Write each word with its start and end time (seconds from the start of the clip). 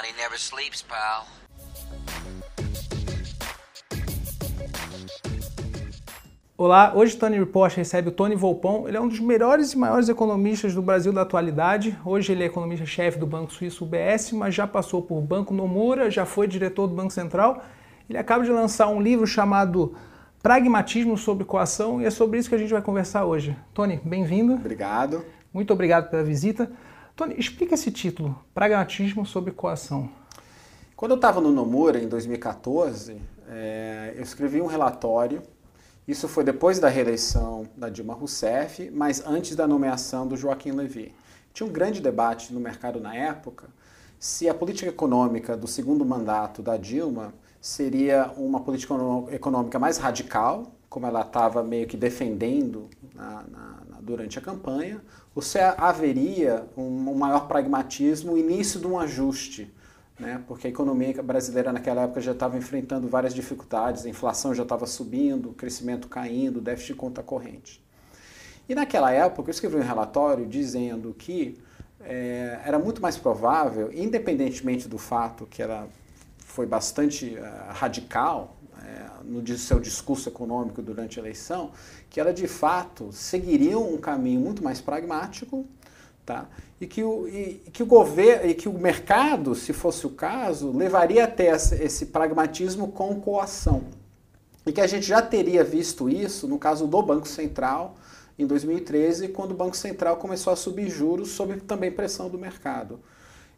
Money 0.00 0.14
never 0.16 0.38
sleeps, 0.38 0.80
pal. 0.80 1.26
Olá, 6.56 6.92
hoje 6.94 7.16
o 7.16 7.18
Tony 7.18 7.38
Report 7.38 7.76
recebe 7.76 8.08
o 8.08 8.10
Tony 8.10 8.34
Volpon. 8.34 8.88
Ele 8.88 8.96
é 8.96 9.00
um 9.00 9.08
dos 9.08 9.20
melhores 9.20 9.74
e 9.74 9.78
maiores 9.78 10.08
economistas 10.08 10.74
do 10.74 10.80
Brasil 10.80 11.12
da 11.12 11.20
atualidade. 11.20 11.98
Hoje 12.02 12.32
ele 12.32 12.42
é 12.42 12.46
economista-chefe 12.46 13.18
do 13.18 13.26
Banco 13.26 13.52
Suíço 13.52 13.84
UBS, 13.84 14.32
mas 14.32 14.54
já 14.54 14.66
passou 14.66 15.02
por 15.02 15.20
Banco 15.20 15.52
Nomura, 15.52 16.10
já 16.10 16.24
foi 16.24 16.48
diretor 16.48 16.86
do 16.86 16.94
Banco 16.94 17.12
Central. 17.12 17.62
Ele 18.08 18.16
acaba 18.16 18.42
de 18.42 18.50
lançar 18.50 18.88
um 18.88 19.02
livro 19.02 19.26
chamado 19.26 19.94
Pragmatismo 20.42 21.18
sobre 21.18 21.44
Coação 21.44 22.00
e 22.00 22.06
é 22.06 22.10
sobre 22.10 22.38
isso 22.38 22.48
que 22.48 22.54
a 22.54 22.58
gente 22.58 22.72
vai 22.72 22.80
conversar 22.80 23.26
hoje. 23.26 23.54
Tony, 23.74 24.00
bem-vindo. 24.02 24.54
Obrigado. 24.54 25.22
Muito 25.52 25.74
obrigado 25.74 26.08
pela 26.08 26.22
visita. 26.22 26.70
Tony, 27.20 27.34
explica 27.36 27.74
esse 27.74 27.90
título, 27.90 28.34
Pragmatismo 28.54 29.26
sobre 29.26 29.52
Coação. 29.52 30.08
Quando 30.96 31.10
eu 31.10 31.16
estava 31.16 31.38
no 31.38 31.52
Nomura, 31.52 32.02
em 32.02 32.08
2014, 32.08 33.20
é, 33.46 34.14
eu 34.16 34.22
escrevi 34.22 34.58
um 34.58 34.66
relatório 34.66 35.42
isso 36.08 36.26
foi 36.26 36.42
depois 36.42 36.78
da 36.80 36.88
reeleição 36.88 37.68
da 37.76 37.90
Dilma 37.90 38.14
Rousseff, 38.14 38.90
mas 38.90 39.22
antes 39.26 39.54
da 39.54 39.64
nomeação 39.68 40.26
do 40.26 40.34
Joaquim 40.34 40.72
Levy. 40.72 41.14
Tinha 41.52 41.68
um 41.68 41.70
grande 41.70 42.00
debate 42.00 42.54
no 42.54 42.58
mercado 42.58 42.98
na 42.98 43.14
época 43.14 43.68
se 44.18 44.48
a 44.48 44.54
política 44.54 44.88
econômica 44.88 45.56
do 45.56 45.68
segundo 45.68 46.04
mandato 46.04 46.62
da 46.62 46.76
Dilma 46.76 47.34
seria 47.60 48.32
uma 48.36 48.60
política 48.60 48.94
econômica 49.30 49.78
mais 49.78 49.98
radical, 49.98 50.72
como 50.88 51.06
ela 51.06 51.20
estava 51.20 51.62
meio 51.62 51.86
que 51.86 51.96
defendendo 51.96 52.88
na, 53.14 53.44
na, 53.44 53.80
durante 54.00 54.38
a 54.38 54.42
campanha, 54.42 55.00
se 55.40 55.58
haveria 55.58 56.66
um, 56.76 57.14
maior 57.14 57.46
pragmatismo, 57.46 58.32
o 58.32 58.38
início 58.38 58.80
de 58.80 58.86
um 58.86 58.98
ajuste 58.98 59.72
né? 60.20 60.42
porque 60.46 60.66
a 60.66 60.70
economia 60.70 61.22
brasileira 61.22 61.72
naquela 61.72 62.02
época 62.02 62.20
já 62.20 62.32
estava 62.32 62.58
enfrentando 62.58 63.08
várias 63.08 63.34
dificuldades, 63.34 64.04
a 64.04 64.08
inflação 64.08 64.54
já 64.54 64.62
estava 64.62 64.86
subindo, 64.86 65.50
o 65.50 65.54
crescimento 65.54 66.06
caindo, 66.08 66.60
déficit 66.60 66.92
de 66.92 66.98
conta 66.98 67.22
corrente. 67.22 67.82
E 68.68 68.74
naquela 68.74 69.10
época 69.10 69.48
eu 69.48 69.52
escrevi 69.52 69.76
um 69.76 69.82
relatório 69.82 70.46
dizendo 70.46 71.14
que 71.18 71.58
é, 72.02 72.60
era 72.64 72.78
muito 72.78 73.00
mais 73.00 73.16
provável, 73.16 73.90
independentemente 73.92 74.86
do 74.86 74.98
fato 74.98 75.46
que 75.46 75.62
ela 75.62 75.88
foi 76.38 76.66
bastante 76.66 77.36
uh, 77.36 77.72
radical 77.72 78.56
no 79.24 79.46
seu 79.58 79.78
discurso 79.78 80.28
econômico 80.28 80.82
durante 80.82 81.18
a 81.18 81.22
eleição, 81.22 81.72
que 82.08 82.18
ela 82.18 82.32
de 82.32 82.48
fato 82.48 83.12
seguiria 83.12 83.78
um 83.78 83.98
caminho 83.98 84.40
muito 84.40 84.62
mais 84.62 84.80
pragmático 84.80 85.66
Tá? 86.30 86.46
E, 86.80 86.86
que 86.86 87.02
o, 87.02 87.26
e, 87.26 87.54
que 87.72 87.82
o 87.82 87.86
governo 87.86 88.48
e 88.48 88.54
que 88.54 88.68
o 88.68 88.78
mercado, 88.78 89.54
se 89.54 89.72
fosse 89.72 90.06
o 90.06 90.10
caso, 90.10 90.70
levaria 90.70 91.24
até 91.24 91.48
esse 91.48 92.06
pragmatismo 92.06 92.92
com 92.92 93.20
coação. 93.20 93.84
E 94.64 94.70
que 94.70 94.80
a 94.80 94.86
gente 94.86 95.06
já 95.06 95.20
teria 95.20 95.64
visto 95.64 96.08
isso 96.08 96.46
no 96.46 96.56
caso 96.56 96.86
do 96.86 97.02
Banco 97.02 97.26
Central 97.26 97.96
em 98.38 98.46
2013, 98.46 99.28
quando 99.28 99.50
o 99.50 99.54
Banco 99.54 99.76
Central 99.76 100.18
começou 100.18 100.52
a 100.52 100.56
subir 100.56 100.88
juros 100.88 101.30
sob 101.30 101.56
também 101.62 101.90
pressão 101.90 102.30
do 102.30 102.38
mercado. 102.38 103.00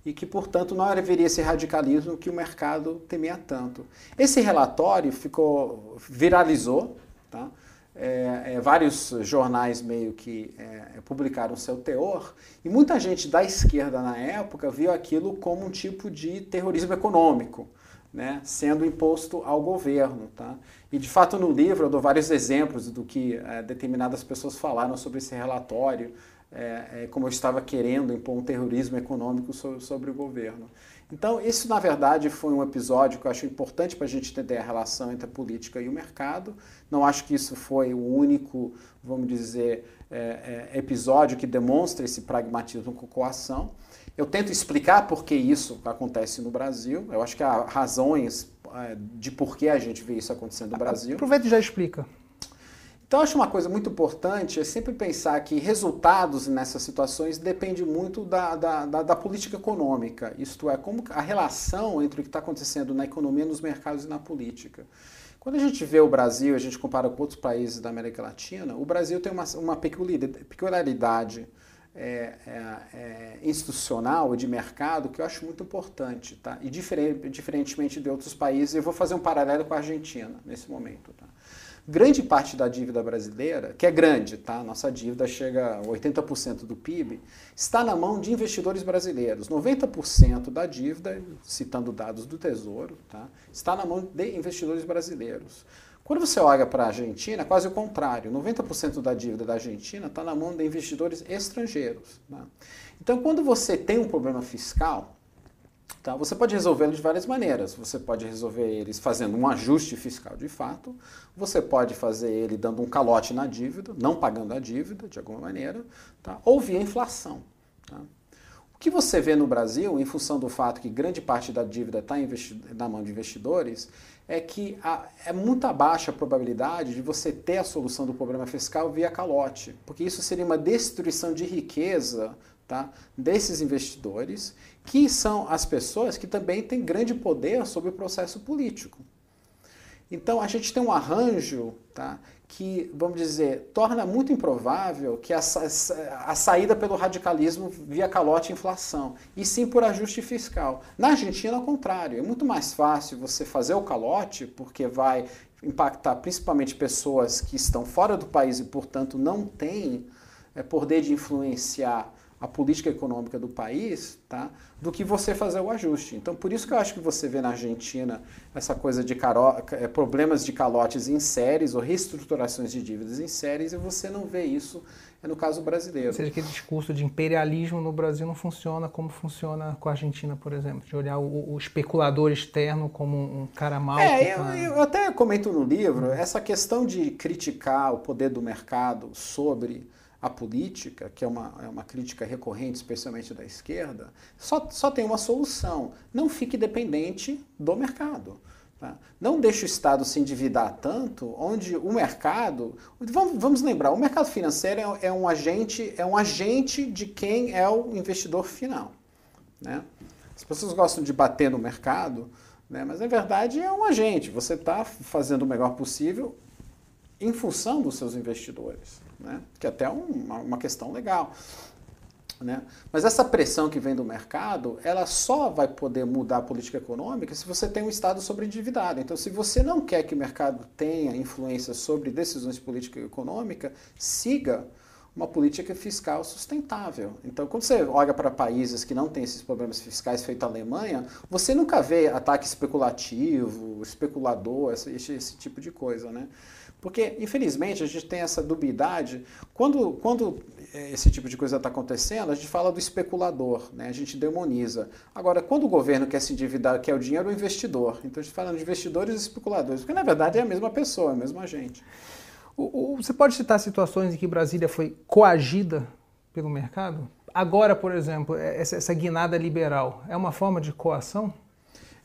E 0.05 0.12
que, 0.12 0.27
portanto, 0.27 0.75
não 0.75 0.84
haveria 0.84 1.27
esse 1.27 1.41
radicalismo 1.41 2.17
que 2.17 2.28
o 2.28 2.33
mercado 2.33 2.97
temia 3.08 3.36
tanto. 3.36 3.86
Esse 4.19 4.41
relatório 4.41 5.12
ficou 5.12 5.97
viralizou, 6.09 6.97
tá? 7.31 7.48
É, 7.94 8.55
é, 8.55 8.61
vários 8.61 9.14
jornais 9.20 9.83
meio 9.83 10.14
que 10.14 10.55
é, 10.59 11.00
publicaram 11.05 11.55
seu 11.56 11.77
teor, 11.77 12.34
e 12.64 12.69
muita 12.69 12.98
gente 12.98 13.28
da 13.28 13.44
esquerda 13.44 14.00
na 14.00 14.17
época 14.17 14.70
viu 14.70 14.91
aquilo 14.91 15.36
como 15.36 15.67
um 15.67 15.70
tipo 15.70 16.11
de 16.11 16.41
terrorismo 16.41 16.94
econômico, 16.94 17.69
né, 18.12 18.41
sendo 18.44 18.84
imposto 18.84 19.42
ao 19.44 19.61
governo. 19.61 20.28
Tá? 20.34 20.55
E 20.91 20.98
de 20.98 21.09
fato 21.09 21.39
no 21.39 21.53
livro 21.53 21.84
eu 21.84 21.91
dou 21.91 22.00
vários 22.00 22.31
exemplos 22.31 22.91
do 22.91 23.05
que 23.05 23.37
é, 23.37 23.62
determinadas 23.62 24.25
pessoas 24.25 24.56
falaram 24.56 24.97
sobre 24.97 25.19
esse 25.19 25.34
relatório, 25.34 26.15
é, 26.52 27.04
é, 27.04 27.06
como 27.10 27.26
eu 27.26 27.30
estava 27.30 27.60
querendo 27.60 28.12
impor 28.12 28.36
um 28.36 28.42
terrorismo 28.42 28.98
econômico 28.98 29.52
sobre, 29.52 29.80
sobre 29.80 30.10
o 30.10 30.14
governo. 30.14 30.70
Então, 31.10 31.40
isso 31.40 31.68
na 31.68 31.78
verdade 31.78 32.30
foi 32.30 32.54
um 32.54 32.62
episódio 32.62 33.20
que 33.20 33.26
eu 33.26 33.30
acho 33.30 33.44
importante 33.44 33.94
para 33.94 34.06
a 34.06 34.08
gente 34.08 34.30
entender 34.30 34.56
a 34.56 34.62
relação 34.62 35.12
entre 35.12 35.26
a 35.26 35.28
política 35.28 35.80
e 35.80 35.88
o 35.88 35.92
mercado. 35.92 36.54
Não 36.90 37.04
acho 37.04 37.24
que 37.24 37.34
isso 37.34 37.54
foi 37.54 37.92
o 37.92 37.98
único, 37.98 38.72
vamos 39.04 39.28
dizer, 39.28 39.84
é, 40.10 40.70
é, 40.72 40.78
episódio 40.78 41.36
que 41.36 41.46
demonstra 41.46 42.04
esse 42.04 42.22
pragmatismo 42.22 42.92
com 42.92 43.06
coação. 43.06 43.72
Eu 44.16 44.24
tento 44.24 44.50
explicar 44.50 45.06
por 45.06 45.24
que 45.24 45.34
isso 45.34 45.80
acontece 45.84 46.40
no 46.40 46.50
Brasil. 46.50 47.06
Eu 47.10 47.22
acho 47.22 47.36
que 47.36 47.42
há 47.42 47.62
razões 47.62 48.50
é, 48.74 48.96
de 48.98 49.30
por 49.30 49.56
que 49.56 49.69
a 49.69 49.78
gente 49.78 50.02
vê 50.02 50.14
isso 50.14 50.32
acontecendo 50.32 50.72
no 50.72 50.78
Brasil. 50.78 51.14
Aproveita 51.14 51.46
e 51.46 51.50
já 51.50 51.58
explica. 51.58 52.06
Então, 53.12 53.21
acho 53.21 53.37
uma 53.37 53.47
coisa 53.47 53.69
muito 53.69 53.91
importante 53.91 54.59
é 54.59 54.65
sempre 54.65 54.95
pensar 54.95 55.39
que 55.41 55.59
resultados 55.59 56.47
nessas 56.47 56.81
situações 56.81 57.37
depende 57.37 57.84
muito 57.84 58.25
da, 58.25 58.56
da, 58.56 58.87
da, 58.87 59.03
da 59.03 59.15
política 59.15 59.59
econômica, 59.59 60.34
isto 60.39 60.71
é, 60.71 60.78
como 60.78 61.05
a 61.11 61.21
relação 61.21 62.03
entre 62.03 62.21
o 62.21 62.23
que 62.23 62.31
está 62.31 62.39
acontecendo 62.39 62.95
na 62.95 63.05
economia, 63.05 63.45
nos 63.45 63.61
mercados 63.61 64.06
e 64.06 64.09
na 64.09 64.19
política. 64.19 64.87
Quando 65.39 65.56
a 65.56 65.59
gente 65.59 65.84
vê 65.84 66.00
o 66.00 66.09
Brasil, 66.09 66.55
a 66.55 66.59
gente 66.59 66.78
compara 66.78 67.11
com 67.11 67.21
outros 67.21 67.39
países 67.39 67.81
da 67.81 67.91
América 67.91 68.23
Latina, 68.23 68.75
o 68.75 68.87
Brasil 68.87 69.21
tem 69.21 69.31
uma, 69.31 69.44
uma 69.56 69.77
peculiaridade 69.77 71.47
é, 71.94 72.39
é, 72.47 72.77
é, 72.94 73.39
institucional 73.43 74.34
de 74.34 74.49
mercado 74.49 75.11
que 75.11 75.21
eu 75.21 75.27
acho 75.27 75.44
muito 75.44 75.62
importante, 75.62 76.37
tá? 76.37 76.56
E 76.62 76.71
diferente, 76.71 77.29
diferentemente 77.29 78.00
de 78.00 78.09
outros 78.09 78.33
países, 78.33 78.75
eu 78.75 78.83
vou 78.83 78.94
fazer 78.94 79.12
um 79.12 79.19
paralelo 79.19 79.67
com 79.67 79.75
a 79.75 79.77
Argentina 79.77 80.41
nesse 80.47 80.71
momento? 80.71 81.12
Grande 81.87 82.22
parte 82.22 82.56
da 82.56 82.69
dívida 82.69 83.03
brasileira, 83.03 83.75
que 83.76 83.84
é 83.84 83.91
grande, 83.91 84.37
tá? 84.37 84.62
Nossa 84.62 84.91
dívida 84.91 85.26
chega 85.26 85.78
a 85.78 85.82
80% 85.82 86.65
do 86.65 86.76
PIB, 86.76 87.20
está 87.56 87.82
na 87.82 87.97
mão 87.97 88.20
de 88.20 88.32
investidores 88.32 88.84
brasileiros. 88.84 89.48
90% 89.48 90.48
da 90.48 90.65
dívida, 90.65 91.20
citando 91.43 91.91
dados 91.91 92.25
do 92.25 92.38
Tesouro, 92.38 92.97
tá? 93.09 93.28
Está 93.53 93.75
na 93.75 93.84
mão 93.84 94.09
de 94.15 94.37
investidores 94.37 94.84
brasileiros. 94.84 95.66
Quando 96.04 96.20
você 96.20 96.38
olha 96.38 96.66
para 96.66 96.84
a 96.84 96.87
Argentina, 96.87 97.43
é 97.43 97.44
quase 97.44 97.66
o 97.66 97.72
contrário. 97.72 98.31
90% 98.31 99.00
da 99.00 99.12
dívida 99.12 99.44
da 99.44 99.54
Argentina 99.54 100.06
está 100.06 100.22
na 100.22 100.37
mão 100.37 100.54
de 100.54 100.64
investidores 100.64 101.25
estrangeiros. 101.28 102.20
Tá? 102.31 102.47
Então, 103.00 103.20
quando 103.20 103.43
você 103.43 103.76
tem 103.76 103.99
um 103.99 104.06
problema 104.06 104.41
fiscal, 104.41 105.16
Tá? 106.02 106.16
Você 106.16 106.34
pode 106.34 106.54
resolvê-lo 106.54 106.92
de 106.92 107.00
várias 107.00 107.26
maneiras. 107.26 107.74
Você 107.74 107.98
pode 107.98 108.26
resolver 108.26 108.68
eles 108.68 108.98
fazendo 108.98 109.36
um 109.36 109.46
ajuste 109.46 109.96
fiscal 109.96 110.36
de 110.36 110.48
fato, 110.48 110.94
você 111.36 111.62
pode 111.62 111.94
fazer 111.94 112.30
ele 112.30 112.56
dando 112.56 112.82
um 112.82 112.86
calote 112.86 113.32
na 113.32 113.46
dívida, 113.46 113.94
não 113.96 114.16
pagando 114.16 114.52
a 114.52 114.58
dívida 114.58 115.06
de 115.06 115.18
alguma 115.18 115.38
maneira, 115.38 115.84
tá? 116.22 116.38
ou 116.44 116.58
via 116.58 116.80
inflação. 116.80 117.42
Tá? 117.86 118.00
O 118.74 118.78
que 118.78 118.90
você 118.90 119.20
vê 119.20 119.36
no 119.36 119.46
Brasil, 119.46 120.00
em 120.00 120.04
função 120.04 120.40
do 120.40 120.48
fato 120.48 120.80
que 120.80 120.88
grande 120.88 121.20
parte 121.20 121.52
da 121.52 121.62
dívida 121.62 122.00
está 122.00 122.16
na 122.74 122.88
mão 122.88 123.00
de 123.00 123.12
investidores, 123.12 123.88
é 124.26 124.40
que 124.40 124.76
a, 124.82 125.06
é 125.24 125.32
muito 125.32 125.72
baixa 125.72 126.10
a 126.10 126.14
probabilidade 126.14 126.94
de 126.94 127.00
você 127.00 127.30
ter 127.30 127.58
a 127.58 127.64
solução 127.64 128.06
do 128.06 128.14
problema 128.14 128.44
fiscal 128.44 128.90
via 128.90 129.08
calote, 129.08 129.76
porque 129.86 130.02
isso 130.02 130.20
seria 130.20 130.44
uma 130.44 130.58
destruição 130.58 131.32
de 131.32 131.44
riqueza 131.44 132.36
tá, 132.66 132.90
desses 133.16 133.60
investidores, 133.60 134.54
que 134.84 135.09
são 135.09 135.48
as 135.48 135.65
pessoas 135.65 136.16
que 136.16 136.26
também 136.26 136.62
têm 136.62 136.82
grande 136.82 137.15
poder 137.15 137.66
sobre 137.66 137.91
o 137.91 137.93
processo 137.93 138.41
político. 138.41 138.98
Então 140.10 140.41
a 140.41 140.47
gente 140.47 140.75
tem 140.75 140.82
um 140.82 140.93
arranjo 140.93 141.75
tá, 141.94 142.19
que, 142.47 142.91
vamos 142.93 143.19
dizer, 143.19 143.70
torna 143.72 144.04
muito 144.04 144.31
improvável 144.31 145.16
que 145.16 145.32
a, 145.32 145.38
a, 145.38 146.34
saída 146.34 146.76
pelo 146.76 146.97
radicalismo 146.97 147.70
via 147.70 148.06
calote 148.06 148.50
e 148.50 148.53
inflação, 148.53 149.15
e 149.34 149.43
sim 149.43 149.66
por 149.66 149.82
ajuste 149.82 150.20
fiscal. 150.20 150.82
Na 150.99 151.08
Argentina, 151.08 151.56
ao 151.56 151.62
contrário, 151.62 152.19
é 152.19 152.23
muito 152.23 152.44
mais 152.44 152.75
fácil 152.75 153.17
você 153.17 153.46
fazer 153.46 153.73
o 153.73 153.81
calote, 153.81 154.46
porque 154.46 154.87
vai 154.87 155.25
impactar 155.62 156.17
principalmente 156.17 156.75
pessoas 156.75 157.40
que 157.40 157.56
estão 157.56 157.87
fora 157.87 158.19
do 158.19 158.26
país 158.26 158.58
e, 158.58 158.64
portanto, 158.64 159.17
não 159.17 159.46
têm 159.46 160.06
é, 160.55 160.62
poder 160.62 161.00
de 161.00 161.14
influenciar 161.14 162.12
a 162.43 162.49
política 162.49 162.91
econômica 162.91 163.39
do 163.39 163.47
país, 163.47 164.19
tá? 164.29 164.50
do 164.81 164.91
que 164.91 165.05
você 165.05 165.33
fazer 165.33 165.61
o 165.61 165.71
ajuste. 165.71 166.17
Então, 166.17 166.35
por 166.35 166.53
isso 166.53 166.67
que 166.67 166.75
eu 166.75 166.79
acho 166.79 166.93
que 166.93 166.99
você 166.99 167.29
vê 167.29 167.41
na 167.41 167.50
Argentina 167.50 168.21
essa 168.53 168.75
coisa 168.75 169.05
de 169.05 169.15
caro... 169.15 169.56
É, 169.71 169.87
problemas 169.87 170.44
de 170.44 170.53
calotes 170.53 171.06
em 171.06 171.21
séries 171.21 171.77
ou 171.77 171.81
reestruturações 171.81 172.73
de 172.73 172.83
dívidas 172.83 173.21
em 173.21 173.29
séries, 173.29 173.73
e 173.73 173.77
você 173.77 174.11
não 174.11 174.27
vê 174.27 174.43
isso 174.43 174.83
é 175.23 175.29
no 175.29 175.37
caso 175.37 175.62
brasileiro. 175.62 176.09
Ou 176.09 176.15
seja, 176.15 176.31
aquele 176.33 176.49
discurso 176.49 176.93
de 176.93 177.05
imperialismo 177.05 177.81
no 177.81 177.93
Brasil 177.93 178.27
não 178.27 178.35
funciona 178.35 178.89
como 178.89 179.09
funciona 179.09 179.77
com 179.79 179.89
a 179.89 179.93
Argentina, 179.93 180.35
por 180.35 180.53
exemplo, 180.53 180.85
de 180.85 180.97
olhar 180.97 181.19
o, 181.19 181.55
o 181.55 181.56
especulador 181.56 182.33
externo 182.33 182.89
como 182.89 183.17
um 183.17 183.47
cara 183.47 183.79
mau. 183.79 184.00
É, 184.00 184.35
eu, 184.35 184.73
eu 184.73 184.83
até 184.83 185.12
comento 185.12 185.53
no 185.53 185.62
livro 185.62 186.11
essa 186.11 186.41
questão 186.41 186.85
de 186.85 187.12
criticar 187.12 187.94
o 187.94 187.99
poder 187.99 188.31
do 188.31 188.43
mercado 188.43 189.11
sobre 189.12 189.89
a 190.22 190.30
política, 190.30 191.10
que 191.12 191.24
é 191.24 191.28
uma, 191.28 191.52
é 191.60 191.69
uma 191.69 191.82
crítica 191.82 192.24
recorrente, 192.24 192.76
especialmente 192.76 193.34
da 193.34 193.44
esquerda, 193.44 194.12
só, 194.38 194.69
só 194.70 194.88
tem 194.88 195.04
uma 195.04 195.19
solução: 195.19 195.92
não 196.14 196.28
fique 196.28 196.56
dependente 196.56 197.44
do 197.58 197.74
mercado. 197.74 198.40
Tá? 198.78 198.96
Não 199.20 199.40
deixe 199.40 199.64
o 199.64 199.66
Estado 199.66 200.04
se 200.04 200.20
endividar 200.20 200.78
tanto, 200.80 201.34
onde 201.36 201.76
o 201.76 201.92
mercado. 201.92 202.76
Vamos, 203.00 203.62
lembrar, 203.62 203.90
o 203.90 203.96
mercado 203.96 204.26
financeiro 204.26 204.80
é, 204.80 205.06
é, 205.06 205.12
um 205.12 205.28
agente, 205.28 205.92
é 205.96 206.06
um 206.06 206.16
agente 206.16 206.86
de 206.86 207.06
quem 207.06 207.52
é 207.52 207.69
o 207.69 207.96
investidor 207.96 208.44
final. 208.44 208.92
Né? 209.60 209.82
As 210.36 210.44
pessoas 210.44 210.72
gostam 210.72 211.02
de 211.02 211.12
bater 211.12 211.50
no 211.50 211.58
mercado, 211.58 212.30
né? 212.70 212.84
mas 212.84 213.00
na 213.00 213.06
verdade 213.06 213.60
é 213.60 213.70
um 213.70 213.84
agente. 213.84 214.30
Você 214.30 214.54
está 214.54 214.84
fazendo 214.84 215.42
o 215.42 215.46
melhor 215.46 215.74
possível 215.74 216.36
em 217.20 217.32
função 217.32 217.80
dos 217.80 217.94
seus 217.94 218.14
investidores, 218.14 219.00
né? 219.22 219.40
que 219.58 219.66
até 219.66 219.84
é 219.84 219.88
uma, 219.88 220.36
uma 220.38 220.58
questão 220.58 220.92
legal. 220.92 221.32
Né? 222.40 222.62
Mas 222.90 223.04
essa 223.04 223.24
pressão 223.24 223.70
que 223.70 223.78
vem 223.78 223.94
do 223.94 224.04
mercado, 224.04 224.78
ela 224.82 225.06
só 225.06 225.48
vai 225.48 225.69
poder 225.69 226.04
mudar 226.04 226.38
a 226.38 226.42
política 226.42 226.78
econômica 226.78 227.34
se 227.34 227.46
você 227.46 227.69
tem 227.69 227.82
um 227.82 227.88
Estado 227.88 228.20
sobreendividado. 228.20 229.00
Então, 229.00 229.16
se 229.16 229.30
você 229.30 229.62
não 229.62 229.80
quer 229.80 230.02
que 230.02 230.14
o 230.14 230.19
mercado 230.19 230.66
tenha 230.76 231.16
influência 231.16 231.72
sobre 231.72 232.10
decisões 232.10 232.56
de 232.56 232.60
política 232.60 232.98
econômica, 232.98 233.72
siga 233.96 234.66
uma 235.14 235.28
política 235.28 235.74
fiscal 235.74 236.24
sustentável. 236.24 237.12
Então, 237.22 237.46
quando 237.46 237.62
você 237.62 237.82
olha 237.82 238.14
para 238.14 238.30
países 238.30 238.82
que 238.82 238.94
não 238.94 239.08
têm 239.08 239.24
esses 239.24 239.42
problemas 239.42 239.80
fiscais, 239.80 240.24
feito 240.24 240.42
a 240.42 240.46
Alemanha, 240.46 241.06
você 241.28 241.54
nunca 241.54 241.82
vê 241.82 242.08
ataque 242.08 242.46
especulativo, 242.46 243.82
especulador, 243.82 244.72
esse, 244.72 245.12
esse 245.12 245.36
tipo 245.36 245.60
de 245.60 245.70
coisa, 245.70 246.10
né? 246.10 246.28
Porque, 246.82 247.17
infelizmente, 247.20 247.81
a 247.81 247.87
gente 247.87 248.05
tem 248.06 248.23
essa 248.23 248.43
dubiedade. 248.43 249.25
Quando, 249.55 249.93
quando 250.02 250.43
é, 250.75 250.90
esse 250.90 251.12
tipo 251.12 251.29
de 251.29 251.37
coisa 251.37 251.56
está 251.56 251.69
acontecendo, 251.69 252.32
a 252.32 252.34
gente 252.34 252.49
fala 252.49 252.73
do 252.73 252.79
especulador, 252.81 253.70
né? 253.73 253.88
a 253.88 253.93
gente 253.93 254.17
demoniza. 254.17 254.90
Agora, 255.14 255.40
quando 255.40 255.62
o 255.62 255.69
governo 255.69 256.08
quer 256.08 256.20
se 256.20 256.32
endividar, 256.32 256.81
quer 256.81 256.93
o 256.93 256.99
dinheiro, 256.99 257.29
é 257.29 257.32
o 257.32 257.34
investidor. 257.34 258.00
Então, 258.05 258.20
a 258.20 258.25
gente 258.25 258.34
fala 258.34 258.52
de 258.52 258.61
investidores 258.61 259.14
e 259.14 259.19
especuladores, 259.19 259.82
porque, 259.82 259.94
na 259.94 260.02
verdade, 260.02 260.40
é 260.40 260.43
a 260.43 260.44
mesma 260.44 260.70
pessoa, 260.70 261.12
é 261.12 261.14
o 261.14 261.17
mesmo 261.17 261.38
agente. 261.38 261.84
O, 262.56 262.94
o, 262.94 262.96
você 262.96 263.12
pode 263.12 263.37
citar 263.37 263.61
situações 263.61 264.12
em 264.12 264.17
que 264.17 264.26
Brasília 264.26 264.69
foi 264.69 264.96
coagida 265.06 265.87
pelo 266.34 266.50
mercado? 266.50 267.08
Agora, 267.32 267.76
por 267.76 267.94
exemplo, 267.94 268.34
é, 268.34 268.61
essa, 268.61 268.75
essa 268.75 268.93
guinada 268.93 269.38
liberal 269.38 270.02
é 270.08 270.17
uma 270.17 270.32
forma 270.32 270.61
de 270.61 270.73
coação? 270.73 271.32